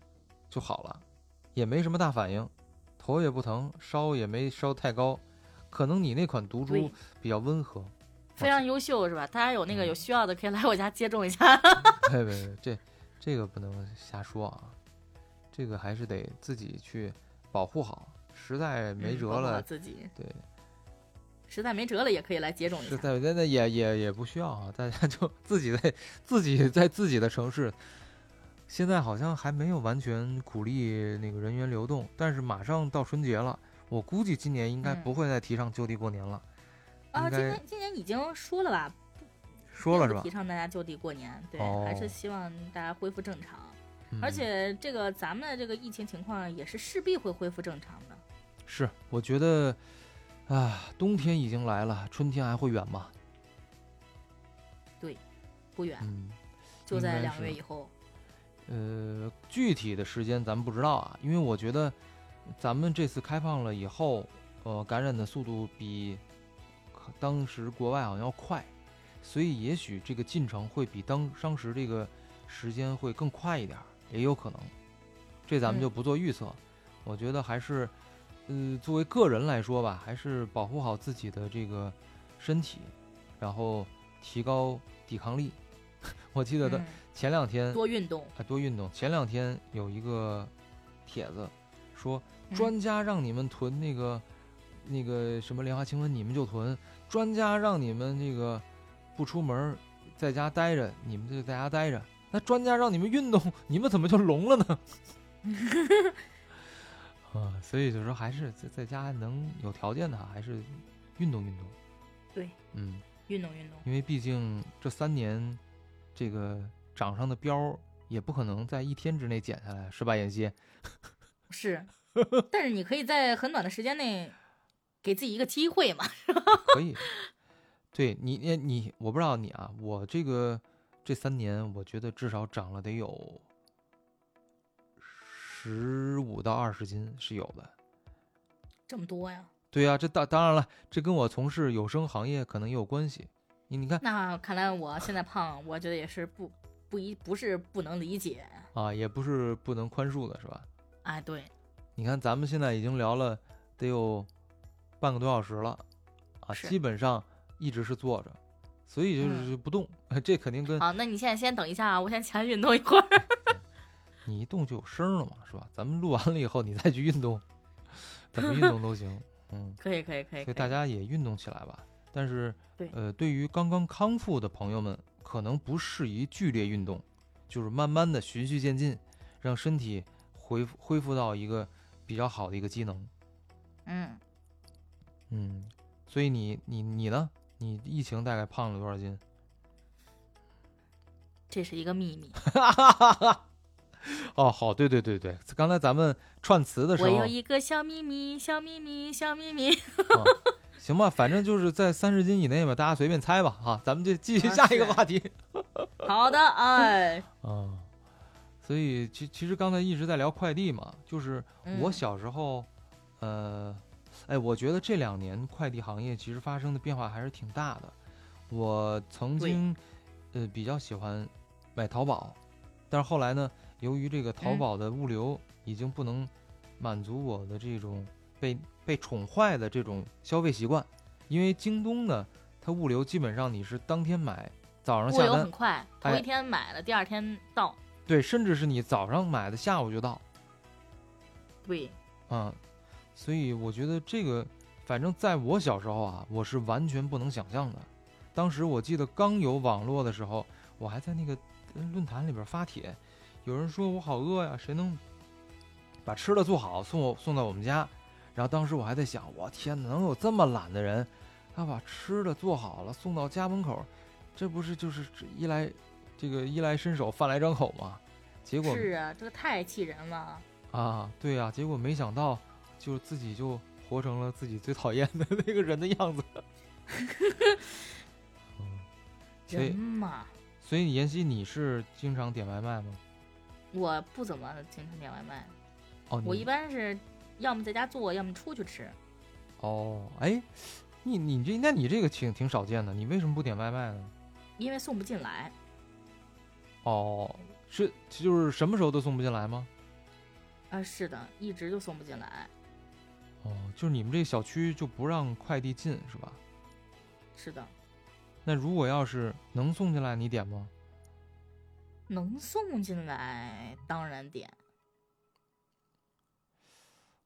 [0.51, 1.01] 就好了，
[1.55, 2.47] 也没什么大反应，
[2.99, 5.19] 头也不疼，烧也没烧太高，
[5.71, 6.91] 可能你那款毒株
[7.23, 7.83] 比较温和。
[8.41, 9.27] 非常优秀是吧？
[9.27, 9.89] 大家有那个嗯。
[9.89, 11.57] 有需要的可以来我家接种一下。
[12.11, 12.79] 别别别，这
[13.19, 14.65] 这个不能瞎说啊，
[15.53, 17.13] 这个还是得自己去
[17.53, 20.09] 保护好，实在没辙了，自己。
[20.17, 20.27] 对，
[21.49, 22.91] 实在没辙了也可以来接种一下。
[22.91, 25.93] 是在那那也也也不需要啊，大家就自己在
[26.25, 27.73] 自己在自己的城市，
[28.69, 35.03] 现在好像还没有完全鼓励那个人员流动，但是马上到春节了，我估计今年应该嗯。
[35.03, 36.43] 不会再提倡就地过年了，啊，
[37.15, 38.95] 应该今年今年已经说了吧？
[39.73, 40.31] 说了是吧提？
[40.31, 43.59] 倡大家就地过年，对，哦还是希望大家恢复正常。
[44.13, 48.17] 嗯而且这个咱们的这个疫情情况也是势必会恢复正常的。
[48.67, 49.75] 是，我觉得
[50.49, 53.07] 啊，冬天已经来了，春天还会远吗？
[55.01, 55.17] 对
[55.75, 56.29] 不远，嗯。
[56.85, 57.89] 就在两个月以后。
[58.67, 61.93] 呃，具体的时间咱们不知道啊，因为我觉得
[62.59, 64.27] 咱们这次开放了以后，
[64.65, 66.30] 呃，感染的速度比可
[67.19, 68.65] 当时国外好像要快，
[69.23, 72.07] 所以也许这个进程会比当当时这个
[72.47, 74.61] 时间会更快一点儿，也有可能。
[75.47, 76.53] 这咱们就嗯不做预测。
[77.03, 77.89] 我觉得还是，
[78.47, 81.93] 呃，作为个人来说吧，还是保护好自己的这个
[82.39, 82.79] 身体，
[83.41, 83.87] 然后
[84.23, 85.51] 提高抵抗力。
[86.33, 88.91] 我记得的嗯前两天多运动，哎，多运动。
[88.93, 90.47] 前两天有一个
[91.07, 91.49] 帖子
[91.97, 94.23] 说，嗯专家让你们囤那个、
[94.87, 96.77] 那个什么莲花清瘟，你们就囤；
[97.11, 98.63] 专家让你们这个
[99.17, 99.77] 不出门，
[100.17, 102.01] 在家待着，你们就在家待着。
[102.31, 104.79] 那专家让你们运动，你们怎么就聋了呢？
[107.35, 110.63] 啊，所以就说还是在在家能有条件的，还是
[111.19, 111.67] 运动运动。
[112.33, 113.77] 对，嗯，运动运动。
[113.85, 115.59] 因为毕竟这三年，
[116.15, 116.63] 这个
[116.95, 120.49] 掌上的膘也不可能在一天之内减下来，是吧，妍希？
[121.51, 121.85] 是，
[122.53, 124.31] 但是你可以在很短的时间内
[125.03, 126.05] 给自己一个机会嘛。
[126.75, 126.97] 可以。
[127.93, 130.61] 对你，你你，我不知道你啊，我这个
[131.05, 133.41] 这三年，我觉得至少长了得有
[135.03, 137.69] 十五到二十斤是有的。
[138.87, 139.45] 这么多呀？
[139.71, 143.29] 对呀、这当当然了，这跟我从事有声行业可能也有关系。
[143.69, 146.51] 你你看那看来我现在胖，我觉得也是不
[146.89, 148.45] 不一不是不能理解。
[148.75, 150.61] 啊，也不是不能宽恕的，是吧？
[151.03, 151.45] 哎，对，
[151.95, 153.39] 你看，咱们现在已经聊了
[153.77, 154.25] 得有
[155.01, 155.79] 半个多小时了，
[156.41, 157.23] 啊，是基本上
[157.59, 158.31] 一直是坐着，
[158.87, 159.89] 所以就是不动。
[160.23, 163.07] 这肯定跟好，那你现在先等一下啊，我先起来运动一会儿。
[164.27, 165.67] 你一动就有声了嘛，是吧？
[165.75, 167.41] 咱们录完了以后你再去运动，
[168.33, 169.21] 怎么运动都行。
[169.53, 171.79] 嗯， 可以可以可以，所以大家也运动起来吧。
[172.13, 177.01] 但是，对呃，对于刚刚康复的朋友们，可能不适宜剧烈运动，
[177.49, 178.97] 就是慢慢的循序渐进，
[179.41, 181.67] 让身体恢复恢复到一个
[182.07, 183.09] 比较好的一个机能。
[183.87, 184.17] 嗯，
[185.31, 185.65] 嗯，
[186.07, 187.29] 所以你你你呢？
[187.59, 189.19] 你疫情大概胖了多少斤？
[191.49, 192.31] 这是一个秘密。
[194.35, 199.75] 哦，好，对对对对，刚才咱们串词的时候，我有一个小秘密，小秘密，小秘密。
[199.75, 200.25] 啊
[200.81, 205.23] 行吧，反正就是在三十斤以内吧，大家随便猜吧，哈，咱们就继续啊下一个话题。
[206.09, 207.69] 好的，哎，啊，
[208.63, 211.45] 所以其其实刚才一直在聊快递嘛，就是
[211.79, 212.65] 我嗯小时候，
[213.19, 213.77] 呃，
[214.31, 217.93] 哎，我觉得这两年快递行业其实发生的变化还是挺大的。
[218.49, 219.75] 我曾经，
[220.35, 221.29] 呃，比较喜欢
[221.75, 222.33] 买淘宝，
[222.89, 226.29] 但是后来呢，由于这个淘嗯宝的物流已经不能
[226.79, 228.07] 满足我的这种
[228.39, 230.85] 被被宠坏的这种消费习惯，
[231.27, 232.25] 因为京东呢，
[232.61, 234.49] 它物流基本上你是当天买，
[234.85, 237.75] 早上下单物流很，快，头哎一天买了，第二天到。
[238.07, 240.21] 对，甚至是你早上买的，下午就到。
[241.67, 241.91] 对，
[242.29, 242.55] 啊，
[243.21, 244.47] 所以我觉得这个，
[244.87, 247.79] 反正在我小时候啊，我是完全不能想象的。
[248.33, 250.47] 当时我记得刚有网络的时候，
[250.79, 251.37] 我还在那个
[251.75, 252.97] 呃论坛里边发帖，
[253.45, 254.97] 有人说我好饿呀，谁能
[256.03, 257.87] 把吃的做好送我送到我们家？
[258.35, 261.07] 然后当时我还在想，我天哪，能有这么懒的人，
[261.55, 263.85] 他把吃的做好了送到家门口，
[264.35, 265.05] 这不是就是
[265.37, 265.71] 衣来
[266.17, 268.01] 这个衣来伸手饭来张口吗？
[268.43, 270.39] 结果是啊，这个太气人了。
[270.71, 272.39] 啊，对呀、结果没想到，
[272.81, 276.25] 就自己就活成了自己最讨厌的 那个人的样子。
[278.59, 278.67] 嗯，
[279.47, 280.25] 所人以嘛，
[280.61, 282.91] 所以妍希，你是经常点外卖吗？
[283.73, 285.47] 我不怎么经常点外卖，
[286.09, 286.99] 哦，我一般是
[287.39, 288.91] 要么在家做，要么出去吃。
[289.61, 290.43] 哦，哎，
[291.05, 294.11] 你你这那你这个挺挺少见的，你为什么不点外卖呢？
[294.59, 295.53] 因为送不进来。
[296.83, 297.33] 哦，
[297.71, 299.67] 是就是什么时候都送不进来吗？
[300.71, 302.49] 啊，是的，一直就送不进来。
[303.43, 306.33] 哦，就是你们这个小区就不让快递进是吧？
[307.37, 307.67] 是的，
[308.45, 310.69] 那如果要是能送进来，你点吗？
[312.09, 314.53] 能送进来当然点。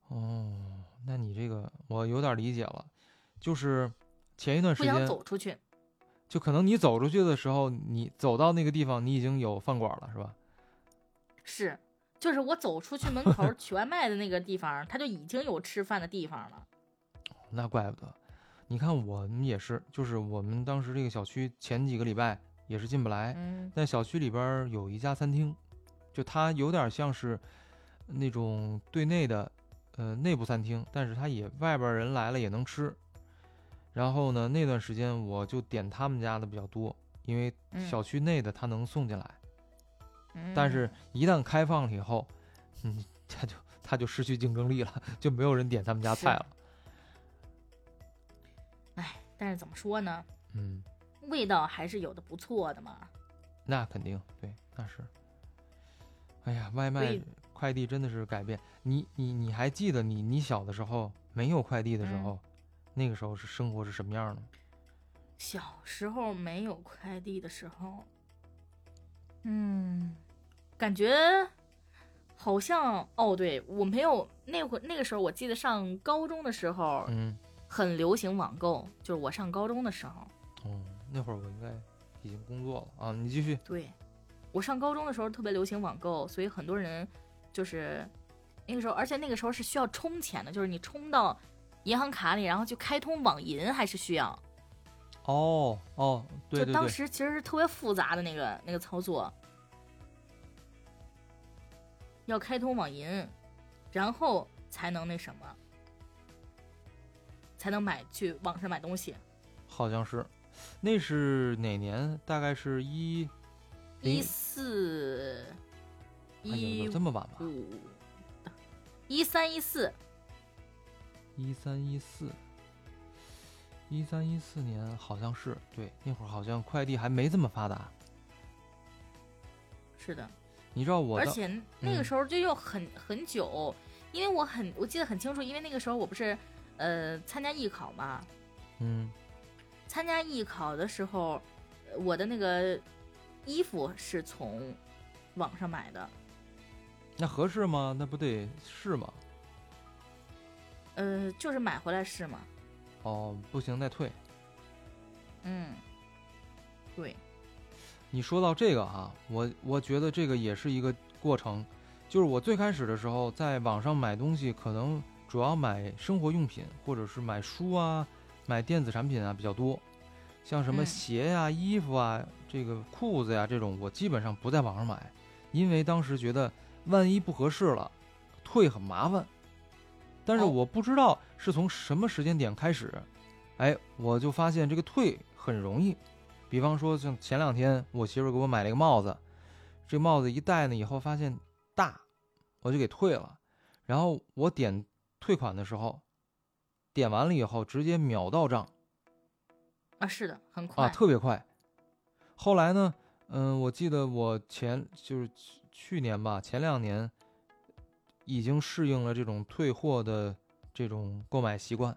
[0.08, 2.84] 哦，那你这个我有点理解了，
[3.40, 3.90] 就是
[4.36, 5.56] 前一段时间不想间，走出去。
[6.28, 10.34] 就可能你走出去的时候，你走到那个地方，你已经有饭馆了，是吧？
[11.42, 11.78] 是，
[12.24, 16.66] 就是我走出去门口取外卖的那个地方，他就已经有吃饭的地方了。
[17.52, 18.10] 那怪不得。
[18.66, 25.54] 你看我们也是，就是我们当时这个小区前几个礼拜也是进不来，嗯，但小区里边有一家餐厅，
[26.14, 27.38] 就它有点像是
[28.06, 29.52] 那种对内的
[29.96, 32.96] 呃内部餐厅，但是它也外边人来了也能吃。
[33.92, 39.43] 然后呢，那段时间我就点他们家的比较多，因为嗯小区内的他能送进来，嗯
[40.54, 42.26] 但是一旦开放了以后，
[42.82, 46.46] 嗯，他就他就失去竞争力了，就没有人点他们家菜了。
[48.96, 50.82] 哎，但是怎么说呢，嗯，
[51.22, 52.98] 味道还是有的不错的嘛。
[53.64, 54.98] 那肯定对，那是。
[56.44, 57.18] 哎呀，外卖
[57.52, 62.38] 快递真的是改变你，你你还记得你你小的时候没有快递的时嗯候，
[62.92, 64.42] 那个时候是生活是什么样的？
[65.38, 68.04] 小时候没有快递的时候，
[69.44, 70.14] 嗯，
[70.76, 71.14] 感觉
[72.36, 77.36] 好像哦，对我没有那会那个时候，我记得上高中的时候嗯，
[77.68, 80.22] 很流行网购，就是我上高中的时候，
[80.64, 80.80] 哦，
[81.12, 81.68] 那会儿我应该
[82.22, 83.12] 已经工作了啊。
[83.12, 83.58] 你继续。
[83.64, 83.90] 对
[84.50, 87.06] 我上高中的时候特别流行网购，所以很多人
[87.52, 88.08] 就是
[88.66, 91.38] 那个时候，而且那个时候是需要充钱的，就是你充到
[91.84, 94.38] 银行卡里，然后去开通网银，还是需要。
[95.24, 99.32] 哦哦，对就当对对，时其实是特别复杂的那个那个操作，
[102.26, 103.26] 要开通网银，
[103.90, 105.56] 然后才能那什么，
[107.56, 109.14] 才能买去网上买东西。
[109.66, 110.24] 好像是，
[110.80, 112.20] 那是哪年？
[112.26, 113.28] 大概是一
[114.02, 115.46] 一四
[116.42, 117.38] 一有这么晚吧？
[119.08, 119.90] 一三一四，
[121.36, 122.30] 一三一四，
[123.94, 127.88] 一三一四年好像是对，那会儿好像快递还没这么发达。
[129.96, 130.28] 是的，
[130.72, 131.46] 你知道我而且
[131.78, 133.72] 那个嗯时候就又很很久，
[134.10, 136.36] 因为我很我记得很清楚，因为那个时候我不是
[136.76, 138.20] 呃参加艺考嘛，
[138.80, 139.08] 嗯
[139.86, 141.40] 参加艺考的时候，
[141.92, 142.76] 呃我的那个
[143.46, 144.74] 衣服是从
[145.36, 146.10] 网上买的，
[147.16, 147.94] 那合适吗？
[147.96, 149.12] 那不得试吗？
[150.96, 152.40] 呃，就是买回来试嘛。
[153.04, 154.10] 哦，不行再退。
[155.44, 155.68] 嗯，
[156.96, 157.14] 对，
[158.10, 161.64] 你说到这个哈，我我觉得这个也是一个过程，
[162.08, 168.06] 就是我最开始的时候在网上买东西，可能主要买生活用品或者是买书啊、
[168.46, 169.78] 买电子产品啊比较多，
[170.44, 175.12] 像什么嗯鞋呀、衣服啊、这个裤子呀这种，我基本上不在网上买，
[175.52, 176.50] 因为当时觉得
[176.86, 177.90] 万一不合适了，
[178.42, 179.26] 退很麻烦。
[180.24, 182.92] 但是哦我不知道是从什么时间点开始，
[183.58, 185.96] 哎，我就发现这个退很容易。
[186.48, 189.16] 比方说，像前两天我媳妇给我买了一个帽子，
[189.88, 191.36] 这帽子一戴呢以后发现
[191.74, 192.00] 大，
[192.60, 193.38] 我就给退了。
[193.86, 194.84] 然后我点
[195.18, 196.00] 退款的时候，
[196.92, 198.68] 点完了以后直接秒到账
[199.98, 200.84] 啊，是的，很快。
[200.84, 201.44] 啊，特别快。
[202.36, 202.94] 后来呢，
[203.28, 207.10] 嗯，我记得我前就是去去年吧，前两年
[208.24, 210.34] 已经适应了这种退货的
[210.72, 211.96] 这种购买习惯，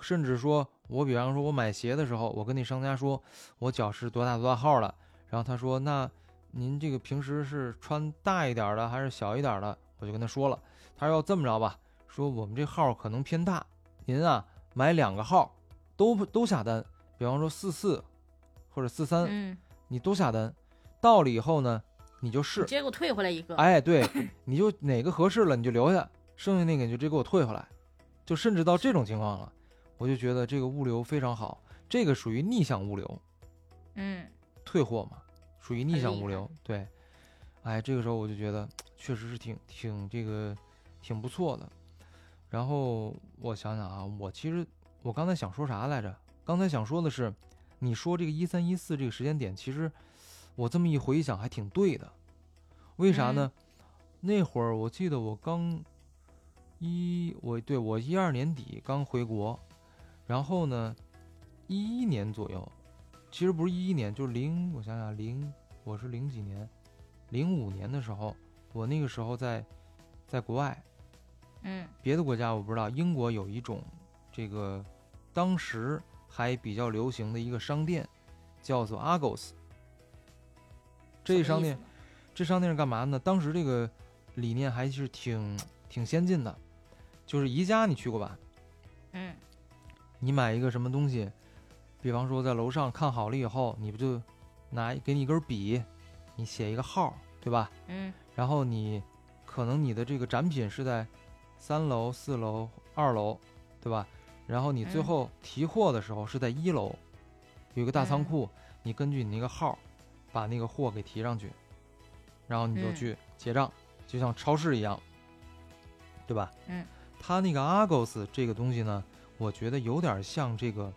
[0.00, 3.22] 甚至说我比方说我买鞋的时候，我跟那商家说
[3.58, 4.94] 我脚是多大多大号的，
[5.28, 6.10] 然后他说那
[6.50, 9.76] 您这个平时是穿大一点的还是小一点的？
[9.98, 10.58] 我就跟他说了，
[10.96, 13.64] 他说要这么着吧，说我们这号可能偏大，
[14.06, 14.44] 您啊
[14.74, 15.54] 买两个号
[15.96, 16.84] 都都下单，
[17.18, 18.02] 比方说四四
[18.70, 19.58] 或者四三，嗯，
[19.88, 20.54] 你都下单，
[21.00, 21.82] 到了以后呢，
[22.20, 23.56] 你就试你直，接给我退回来一个。
[23.56, 24.06] 哎，对，
[24.44, 27.66] 你就哪个合适了你就留下，剩下那个你就直接给我退回来，
[28.24, 29.52] 就甚至到这种情况了，
[29.98, 33.22] 我就觉得这个物流非常好，这个属于逆向物流，
[33.94, 34.26] 嗯，
[34.64, 35.18] 退货嘛，
[35.60, 36.86] 属于逆向物流，对，
[37.62, 40.56] 哎，这个时候我就觉得确实是挺挺这个
[41.02, 41.68] 挺不错的。
[42.48, 44.66] 然后我想想啊，我其实
[45.02, 46.14] 我刚才想说啥来着？
[46.44, 47.32] 刚才想说的是，
[47.78, 49.90] 你说这个一三一四这个时间点，其实
[50.60, 52.12] 我这么一回想还挺对的。
[52.96, 53.50] 为啥呢？
[54.20, 55.82] 那会儿我记得我刚
[56.78, 59.58] 一我对我一二年底刚回国，
[60.26, 60.94] 然后呢，
[61.66, 62.70] 一一年左右，
[63.30, 65.50] 其实不是一一年，就是零，我想想零，
[65.82, 66.68] 我是零几年，
[67.30, 68.36] 零五年的时候，
[68.74, 69.64] 我那个时候在
[70.26, 70.84] 在国外，
[71.62, 73.82] 嗯别的国家我不知道，英国有一种
[74.30, 74.84] 这个
[75.32, 78.06] 当时还比较流行的一个商店，
[78.60, 79.52] 叫做 Argos。
[81.24, 81.78] 这商店，
[82.34, 83.18] 这商店是干嘛呢？
[83.18, 83.88] 当时这个
[84.34, 85.58] 理念还是挺
[85.88, 86.56] 挺先进的，
[87.26, 88.38] 就是宜家你去过吧？
[89.12, 89.34] 嗯
[90.18, 91.30] 你买一个什么东西，
[92.02, 94.20] 比方说在楼上看好了以后，你不就
[94.70, 95.82] 拿给你一根笔，
[96.36, 97.70] 你写一个号，对吧？
[97.88, 99.02] 嗯然后你
[99.44, 101.06] 可能你的这个展品是在
[101.58, 103.38] 三楼、四楼、二楼，
[103.80, 104.06] 对吧？
[104.46, 106.94] 然后你最嗯后提货的时候是在一楼，
[107.74, 108.48] 有一个大仓嗯库，
[108.82, 109.78] 你根据你那个号，
[110.32, 111.50] 把那个货给提上去，
[112.46, 113.70] 然后你就嗯去结账，
[114.06, 115.00] 就像超市一样，
[116.26, 116.50] 对吧？
[116.66, 116.84] 嗯，
[117.18, 119.02] 它那个 Argos 这个东西呢，
[119.38, 120.92] 我觉得有点像这个，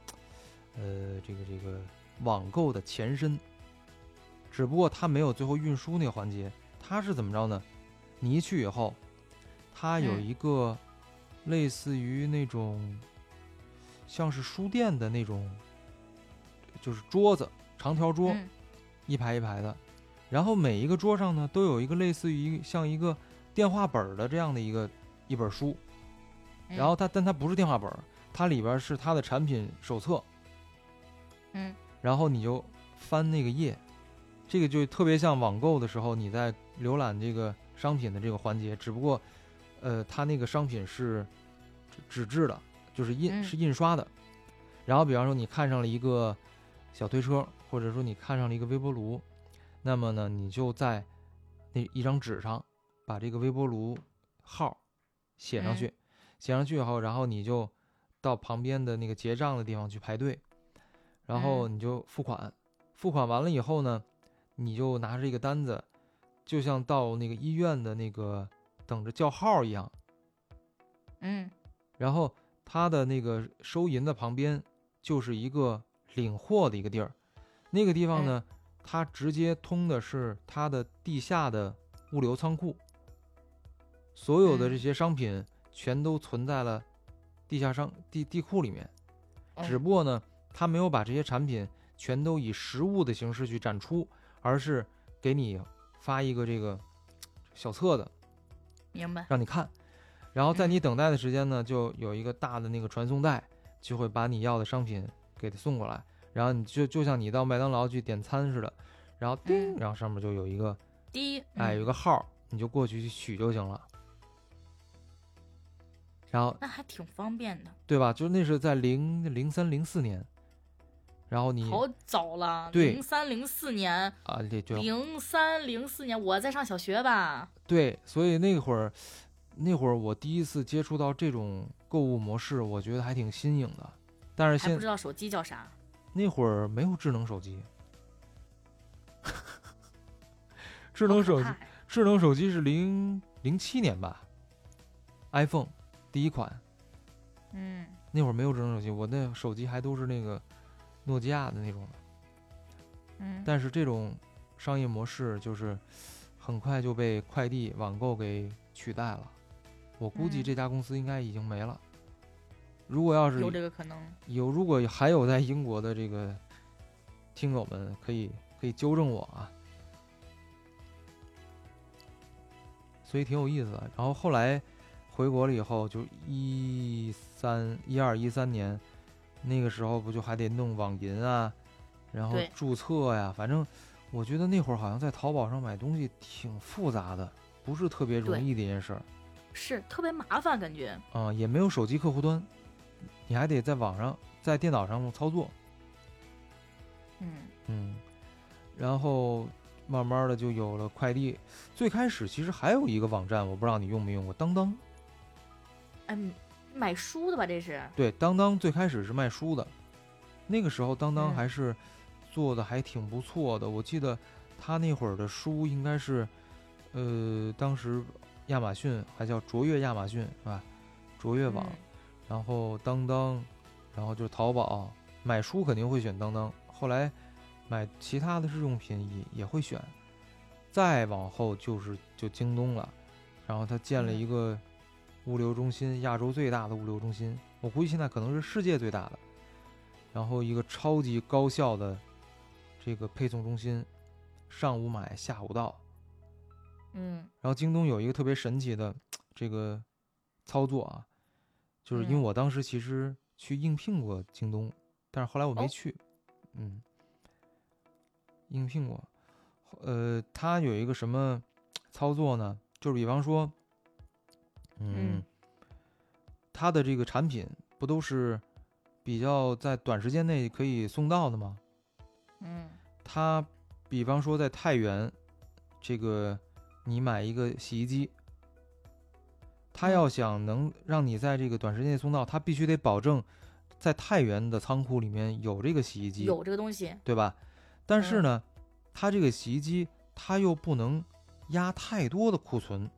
[0.77, 1.81] 呃，这个这个
[2.21, 3.39] 网购的前身，
[4.51, 7.61] 只不过它没有最后运输那个环节，它是怎么着呢？
[8.19, 8.93] 你一去以后，
[9.73, 10.77] 它有嗯一个
[11.45, 12.99] 类似于那种
[14.07, 15.49] 像是书店的那种，
[16.81, 18.49] 就是桌子，长条桌，嗯
[19.05, 19.75] 一排一排的，
[20.29, 23.15] 然后每一个桌上呢都有一个类似于像一个
[23.53, 24.89] 电话本儿的这样的一个
[25.27, 25.75] 一本书，
[26.69, 26.77] 嗯。
[26.77, 27.99] 然后它但它不是电话本儿，
[28.31, 30.23] 它里边是它的产品手册，
[31.51, 31.75] 嗯。
[32.01, 32.63] 然后你就
[32.97, 33.77] 翻那个页，
[34.47, 39.21] 这个就特别像网购的时候你在浏览这个商品的这个环节，只不过，
[39.81, 41.25] 呃，它那个商品是
[42.09, 42.59] 纸纸质的，
[42.93, 43.43] 就是印、嗯。
[43.43, 44.07] 是印刷的。
[44.85, 46.35] 然后比方说你看上了一个
[46.93, 49.19] 小推车，或者说你看上了一个微波炉，
[49.81, 51.03] 那么呢，你就在
[51.71, 52.63] 那一张纸上
[53.03, 53.97] 把这个微波炉
[54.43, 54.77] 号
[55.37, 55.91] 写上去，
[56.37, 57.67] 写上去以后，然后你就
[58.21, 60.39] 到旁边的那个结账的地方去排队，
[61.25, 62.53] 然后你就付款，
[62.93, 64.03] 付款完了以后呢，
[64.53, 65.83] 你就拿着这个单子，
[66.45, 68.47] 就像到那个医院的那个
[68.85, 69.91] 等着叫号一样，
[71.21, 71.49] 嗯。
[71.97, 72.31] 然后
[72.63, 74.61] 他的那个收银的旁边
[75.01, 75.81] 就是一个
[76.13, 77.11] 领货的一个地儿，
[77.75, 78.43] 那个地方呢，
[78.83, 81.75] 它直接通的是它的地下的
[82.11, 82.77] 物流仓库，
[84.13, 86.83] 所有的这嗯些商品全都存在了
[87.47, 88.87] 地下商地地库里面，
[89.55, 89.63] 哦。
[89.63, 90.21] 只不过呢，
[90.53, 91.67] 他没有把这些产品
[91.97, 94.07] 全都以实物的形式去展出，
[94.41, 94.85] 而是
[95.19, 95.59] 给你
[95.99, 96.79] 发一个这个
[97.55, 98.07] 小册子，
[98.91, 99.25] 明白。
[99.27, 99.67] 让你看，
[100.31, 100.69] 然后在嗯。
[100.69, 103.43] 你等待的时间呢，就有一个大的那个传送带，
[103.81, 105.07] 就会把你要的商品
[105.39, 106.03] 给它送过来，
[106.33, 108.73] 然后你就就像你到麦当劳去点餐似的，
[109.19, 110.75] 然后叮，嗯然后上面就有一个
[111.11, 113.79] 第一，哎有嗯个号，你就过去去取就行了。
[116.31, 118.11] 然后那还挺方便的，对吧？
[118.11, 120.25] 就那是在零零三零四年，
[121.29, 128.91] 然后你好早了，对零三零四年，啊，零三零四年我在上小学吧，对，所以那会儿
[129.55, 133.87] 那会儿我第一次接触到这种购物模式，我觉得还挺新颖的。
[134.35, 135.69] 但是现还不知道手机叫啥，
[136.13, 137.59] 那会儿没有智能手机，
[140.93, 141.49] 智能手机
[141.87, 144.21] 智能手机是零零七年吧
[145.31, 145.67] ，iPhone
[146.11, 146.59] 第一款，
[147.51, 150.39] 嗯，那会儿没有智能手机，我那手机还都是那个
[151.03, 151.89] 诺基亚的那种的。
[153.19, 154.15] 嗯，但是这种
[154.57, 155.77] 商业模式就是
[156.37, 159.31] 很快就被快递网购给取代了。
[159.97, 161.79] 我估计嗯这家公司应该已经没了。
[162.93, 166.31] 如果要是有这个可能，有，如果还有在英国的这个
[167.33, 168.29] 听友们，可以
[168.61, 169.49] 可以纠正我啊。
[173.03, 173.89] 所以挺有意思的。
[173.97, 174.61] 然后后来
[175.09, 178.79] 回国了以后，就一三一二一三年，
[179.41, 181.51] 那个时候不就还得弄网银啊，
[182.11, 183.65] 然后注册呀，反正
[184.11, 187.27] 我觉得那会儿好像在淘宝上买东西挺复杂的，
[187.63, 189.01] 不是特别容易的一件事儿。
[189.51, 192.41] 是特别麻烦，感觉，啊、也没有手机客户端，
[193.27, 195.49] 你还得在网上在电脑上操作。
[197.19, 197.29] 嗯，
[197.67, 197.95] 嗯，
[198.77, 199.47] 然后
[199.87, 201.37] 慢慢的就有了快递。
[201.75, 204.73] 最开始其实还有一个网站，我不知道你用没用过，当当。
[206.07, 206.33] 嗯，
[206.73, 209.65] 买书的吧，这是，对，当当最开始是卖书的，
[210.47, 211.73] 那个时候当当嗯还是
[212.29, 213.69] 做的还挺不错的。
[213.69, 214.17] 我记得
[214.59, 216.27] 他那会儿的书应该是，
[216.91, 218.03] 呃，当时
[218.47, 220.61] 亚马逊还叫卓越亚马逊是吧？
[221.17, 221.77] 卓越网，嗯
[222.33, 223.45] 然后当当，
[223.95, 227.11] 然后就是淘宝，买书肯定会选当当，后来
[227.67, 229.79] 买其他的日用品也也会选，
[230.71, 232.91] 再往后就是就京东了，
[233.45, 234.17] 然后他建了嗯。
[234.17, 234.57] 一个
[235.25, 239.19] 物流中心，亚洲最大的物流中心，我估计现在可能是世界最大的，
[240.11, 241.95] 然后一个超级高效的
[242.83, 243.85] 这个配送中心，
[244.49, 245.79] 上午买下午到，
[246.93, 247.29] 嗯。
[247.41, 248.91] 然后京东有一个特别神奇的
[249.35, 249.79] 这个
[250.45, 251.05] 操作啊，
[251.83, 252.21] 就是因为嗯。
[252.21, 254.71] 我当时其实去应聘过京东，
[255.11, 255.67] 但是后来我没哦。
[255.67, 255.95] 去，
[256.53, 256.81] 嗯，
[258.49, 259.03] 应聘过，
[259.81, 261.41] 呃，它有一个什么
[261.91, 262.57] 操作呢？
[262.79, 263.51] 就是比方说，
[264.79, 265.23] 嗯，嗯。
[266.51, 267.47] 它的这个产品
[267.79, 268.39] 不都是
[269.03, 271.57] 比较在短时间内可以送到的吗？
[272.39, 272.69] 嗯。
[273.03, 273.45] 它
[273.89, 275.11] 比方说在太原，
[275.81, 276.39] 这个
[276.85, 278.09] 你买一个洗衣机，
[279.73, 283.21] 它要想能让你在这个短时间内送到，他必须得保证
[283.79, 287.35] 在太原的仓库里面有这个洗衣机，有这个东西，对吧？
[287.85, 288.43] 但是嗯呢，
[288.93, 291.03] 他这个洗衣机他又不能
[291.49, 292.89] 压太多的库存，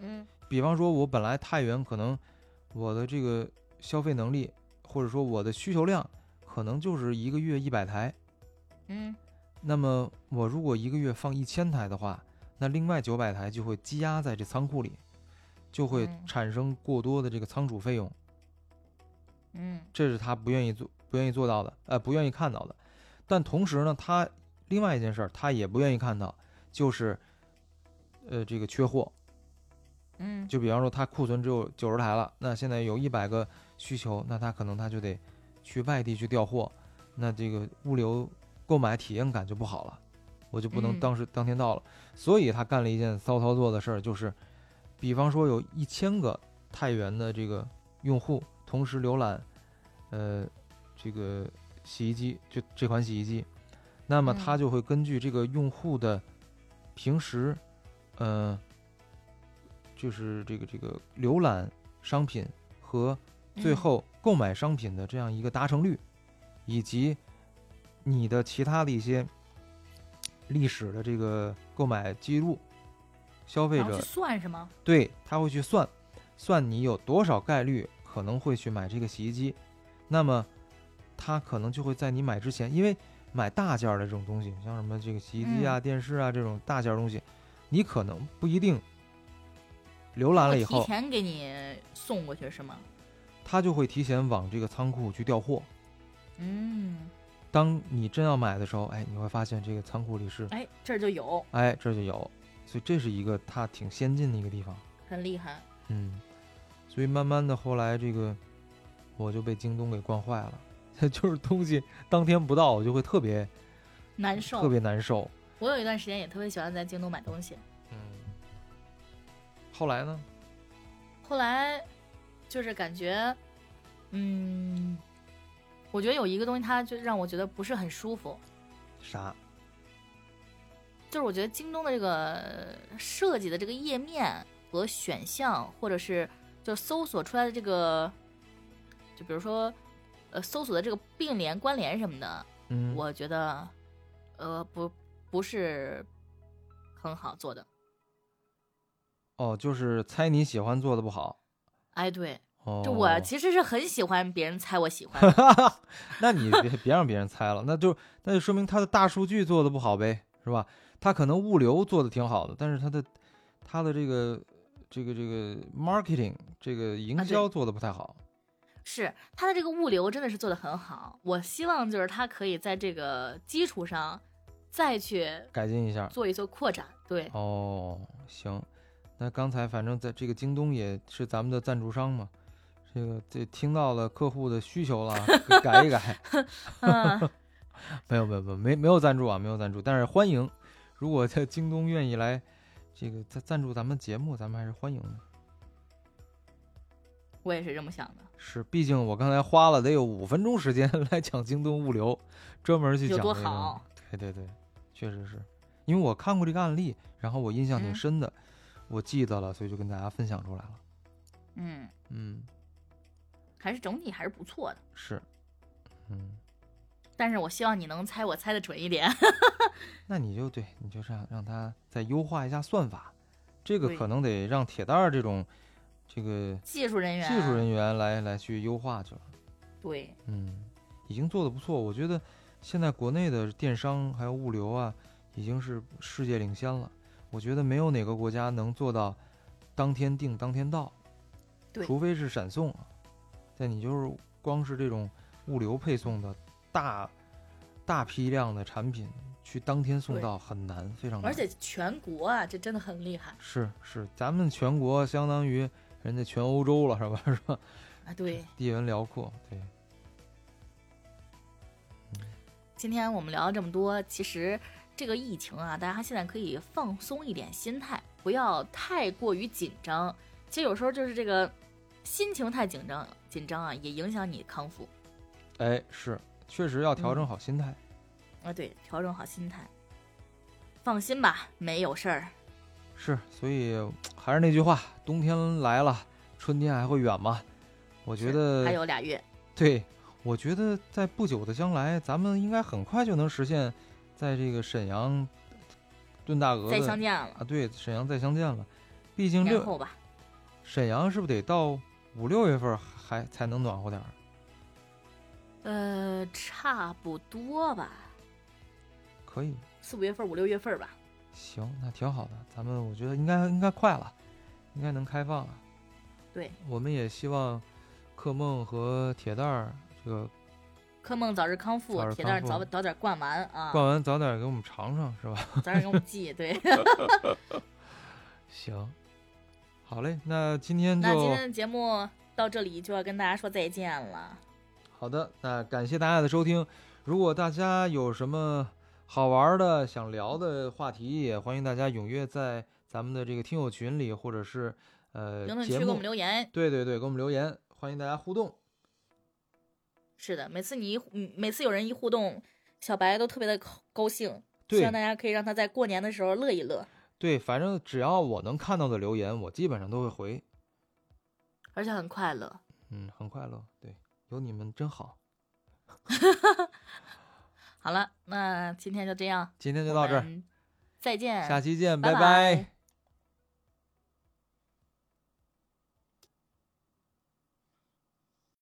[0.00, 2.18] 嗯比方说，我本来太原可能
[2.74, 4.50] 我的这个消费能力，
[4.82, 6.04] 或者说我的需求量，
[6.44, 8.12] 可能就是一个月一百台。
[8.88, 9.14] 嗯
[9.62, 12.20] 那么我如果一个月放一千台的话，
[12.58, 14.98] 那另外九百台就会积压在这仓库里，
[15.72, 18.10] 就会嗯产生过多的这个仓储费用，
[19.52, 22.74] 嗯这是他不愿意做、不愿意做到的，呃，不愿意看到的。
[23.26, 24.28] 但同时呢，他
[24.68, 26.34] 另外一件事儿，他也不愿意看到，
[26.72, 27.18] 就是，
[28.28, 29.10] 呃，这个缺货。
[30.18, 33.46] 嗯，就比方说，他库存只有九十台了，那现在有一百个
[33.78, 35.18] 需求，那他可能他就得
[35.62, 36.70] 去外地去调货，
[37.14, 38.28] 那这个物流
[38.66, 39.98] 购买体验感就不好了，
[40.50, 41.82] 我就不能嗯当时当天到了。
[42.14, 44.30] 所以他干了一件骚操作的事儿，就是，
[45.00, 46.38] 比方说有一千个
[46.70, 47.66] 太原的这个
[48.02, 49.42] 用户同时浏览，
[50.10, 50.46] 呃，
[50.94, 51.48] 这个
[51.82, 53.44] 洗衣机，就这款洗衣机，
[54.06, 54.58] 那么他嗯。
[54.58, 56.20] 就会根据这个用户的
[56.94, 57.56] 平时，
[58.18, 58.58] 呃，
[59.96, 61.70] 就是这个这个浏览
[62.02, 62.46] 商品
[62.80, 63.16] 和
[63.56, 63.76] 最嗯。
[63.76, 65.98] 后购买商品的这样一个达成率，
[66.66, 67.16] 以及
[68.04, 69.26] 你的其他的一些
[70.48, 72.58] 历史的这个购买记录，
[73.50, 74.68] 消费者去算是吗？
[74.84, 75.88] 对他会去算，
[76.36, 79.52] 算你有多少概率可能会去买这个洗衣机，
[80.06, 80.46] 那么
[81.16, 82.96] 他可能就会在你买之前，因为
[83.32, 87.20] 买大件儿的这种东西，像什么这个洗衣机啊、电视啊这种大件儿东西，
[87.68, 88.80] 你可能不一定
[90.16, 91.52] 浏览了以后提，前给你
[91.92, 92.76] 送过去是吗？
[93.44, 95.60] 他就会提前往这个仓库去调货。
[96.36, 96.98] 嗯，
[97.50, 102.30] 当你真要买的时候，哎，你会发现这个仓库里是，哎，这儿就有，哎，这就有，
[102.70, 104.76] 所以这是一个它挺先进的一个地方。
[105.08, 105.60] 很厉害。
[105.88, 106.20] 嗯，
[106.88, 108.36] 所以慢慢的后来这个
[109.16, 110.54] 我就被京东给惯坏了，
[111.10, 113.48] 就是东西当天不到，我就会特别
[114.14, 114.60] 难受。
[114.62, 115.28] 特别难受。
[115.58, 117.56] 我有一段时间也特别喜欢在京东买东西，
[117.90, 117.98] 嗯，
[119.72, 120.20] 后来呢？
[121.28, 121.82] 后来
[122.48, 123.36] 就是感觉，
[124.12, 124.96] 嗯，
[125.90, 128.38] 我觉得有一个东西，它就让我觉得不是很舒服，
[129.00, 129.34] 啥？
[131.10, 136.28] 就是我觉得京东的这个设计的这个页面和选项，或者是
[136.62, 138.10] 就搜索出来的这个，
[139.16, 139.72] 就比如说，
[140.30, 143.68] 呃，搜索的这个并联、关联什么的，嗯，我觉得，
[144.36, 144.90] 呃，不
[145.32, 146.06] 不是
[146.94, 147.66] 很好做的。
[149.36, 151.40] 哦，就是猜你喜欢做的不好。
[151.94, 155.72] 哎，对，哦，就我其实是很喜欢别人猜我喜欢的。
[156.20, 160.64] 那你别别让别人猜了，那就那就说明他的大数据做的不好呗，是吧？
[161.00, 163.02] 他可能物流做的挺好的，但是他的
[163.64, 164.40] 他的这个
[164.90, 168.14] 这个这个 marketing 这个营销做的不太好。
[168.82, 174.20] 是他的这个物流真的是做的很好，我希望就是他可以在这个基础上
[174.70, 176.06] 再去改进一下。
[176.08, 176.86] 做一做扩展。
[177.06, 178.60] 对，哦，行，
[179.18, 182.28] 那刚才反正在这个京东也是咱们的赞助商嘛，
[182.92, 185.14] 这个这听到了客户的需求了，
[185.62, 186.18] 改一改。
[186.80, 187.30] 嗯，
[188.08, 190.50] 没有没有没有没没有赞助啊，没有赞助，但是欢迎，
[191.00, 192.40] 如果在京东愿意来
[192.94, 195.08] 这个赞赞助咱们节目，咱们还是欢迎的。
[197.42, 202.20] 我也是这么想的，是，毕竟我刚才花了得有五分钟时间来讲京东物流，
[202.62, 203.82] 专门去有多讲这个好。
[204.10, 204.46] 对对对，
[204.92, 205.42] 确实是，
[205.86, 208.30] 因为我看过这个案例，然后我印象挺嗯深的，
[208.88, 210.70] 我记得了，所以就跟大家分享出来了。
[211.54, 212.42] 嗯，嗯，
[213.56, 214.78] 还是整体还是不错的。
[214.92, 215.22] 是，
[216.10, 216.36] 嗯，
[217.16, 219.10] 但是我希望你能猜我猜的准一点。
[220.06, 223.12] 那你就对，你就让让他再优化一下算法，
[223.64, 225.44] 这个可能得让铁蛋儿这种
[226.06, 229.20] 这个技术人员，技术人员来来去优化去了。
[229.82, 230.64] 对，嗯，
[231.08, 232.20] 已经做得不错，我觉得
[232.60, 234.92] 现在国内的电商还有物流啊，
[235.34, 236.90] 已经是世界领先了。
[237.30, 239.14] 我觉得没有哪个国家能做到
[239.74, 240.92] 当天定当天到，
[241.72, 242.86] 对除非是闪送啊。
[243.56, 244.12] 但你就是
[244.42, 245.08] 光是这种
[245.46, 246.34] 物流配送的
[246.72, 247.08] 大
[247.86, 249.08] 大批量的产品，
[249.50, 251.28] 去当天送到很难，非常难。
[251.28, 255.68] 而且全国啊，这真的很厉害是是，咱们全国相当于
[256.04, 257.20] 人家全欧洲了，是吧？
[257.26, 257.58] 是吧？
[258.06, 258.14] 啊。
[258.14, 259.60] 对，地缘辽阔，对，
[262.76, 264.58] 今天我们聊了这么多，其实
[264.94, 270.14] 这个疫情啊，大家现在可以放松一点心态，不要太过于紧张。
[270.48, 271.50] 其实有时候就是这个
[272.04, 274.88] 心情太紧张，紧张啊，也影响你康复
[275.58, 277.74] 哎，是，确实要调整嗯好心态。
[278.44, 278.52] 啊。
[278.52, 279.66] 对，调整好心态，
[280.82, 282.26] 放心吧，没有事儿。
[282.96, 283.76] 是，所以
[284.16, 285.98] 还是那句话，冬天来了，
[286.38, 287.40] 春天还会远吗？
[288.04, 289.22] 我觉得还有俩月，
[289.54, 289.84] 对，
[290.22, 293.72] 我觉得在不久的将来，咱们应该很快就能实现，
[294.16, 295.26] 在这个沈阳
[296.24, 298.66] 炖大鹅再相见了，啊，对，沈阳再相见了。
[299.14, 299.90] 毕竟六年后吧。
[300.64, 301.78] 沈阳是不是得到
[302.16, 304.08] 五六月份还才能暖和点儿？
[305.62, 307.90] 呃，差不多吧，
[309.32, 310.90] 可以，四五月份、五六月份吧。
[311.32, 312.30] 行，那挺好的。
[312.54, 314.12] 咱们我觉得应该应该快了，
[314.74, 315.54] 应该能开放了。
[316.34, 317.60] 对，我们也希望
[318.16, 319.72] 克梦和铁蛋儿
[320.04, 320.28] 这个
[321.02, 325.48] 柯梦早日康复早日，铁蛋儿早早点灌完啊，灌完早点给我们尝尝，是吧？
[325.62, 326.32] 早点给我们寄。
[326.32, 326.60] 对，
[328.50, 328.92] 行，
[329.84, 334.36] 好嘞，那今天就那今天的节目到这里就要跟大家说再见了。
[334.98, 336.66] 好的，那感谢大家的收听。
[337.04, 338.68] 如果大家有什么
[339.12, 344.72] 好玩的、想聊的话题，也欢迎大家踊跃在咱们的这个听友群里，或者是
[345.10, 346.48] 呃评论区给我们，留言。
[346.52, 348.56] 对对对，给我们留言，欢迎大家互动。
[350.16, 351.00] 是的，每次你一
[351.36, 352.40] 每次有人一互动，
[352.80, 354.40] 小白都特别的高高兴。
[354.68, 356.86] 希望大家可以让他在过年的时候乐一乐，
[357.18, 360.44] 对，反正只要我能看到的留言，我基本上都会回。
[361.74, 362.60] 而且很快乐。
[362.90, 363.64] 嗯，很快乐。
[363.80, 363.96] 对，
[364.28, 365.18] 有你们真好。
[367.82, 370.24] 好了，那今天就这样，今天就到这儿，
[371.00, 372.12] 再见，下期见，拜。
[372.12, 372.79] 拜拜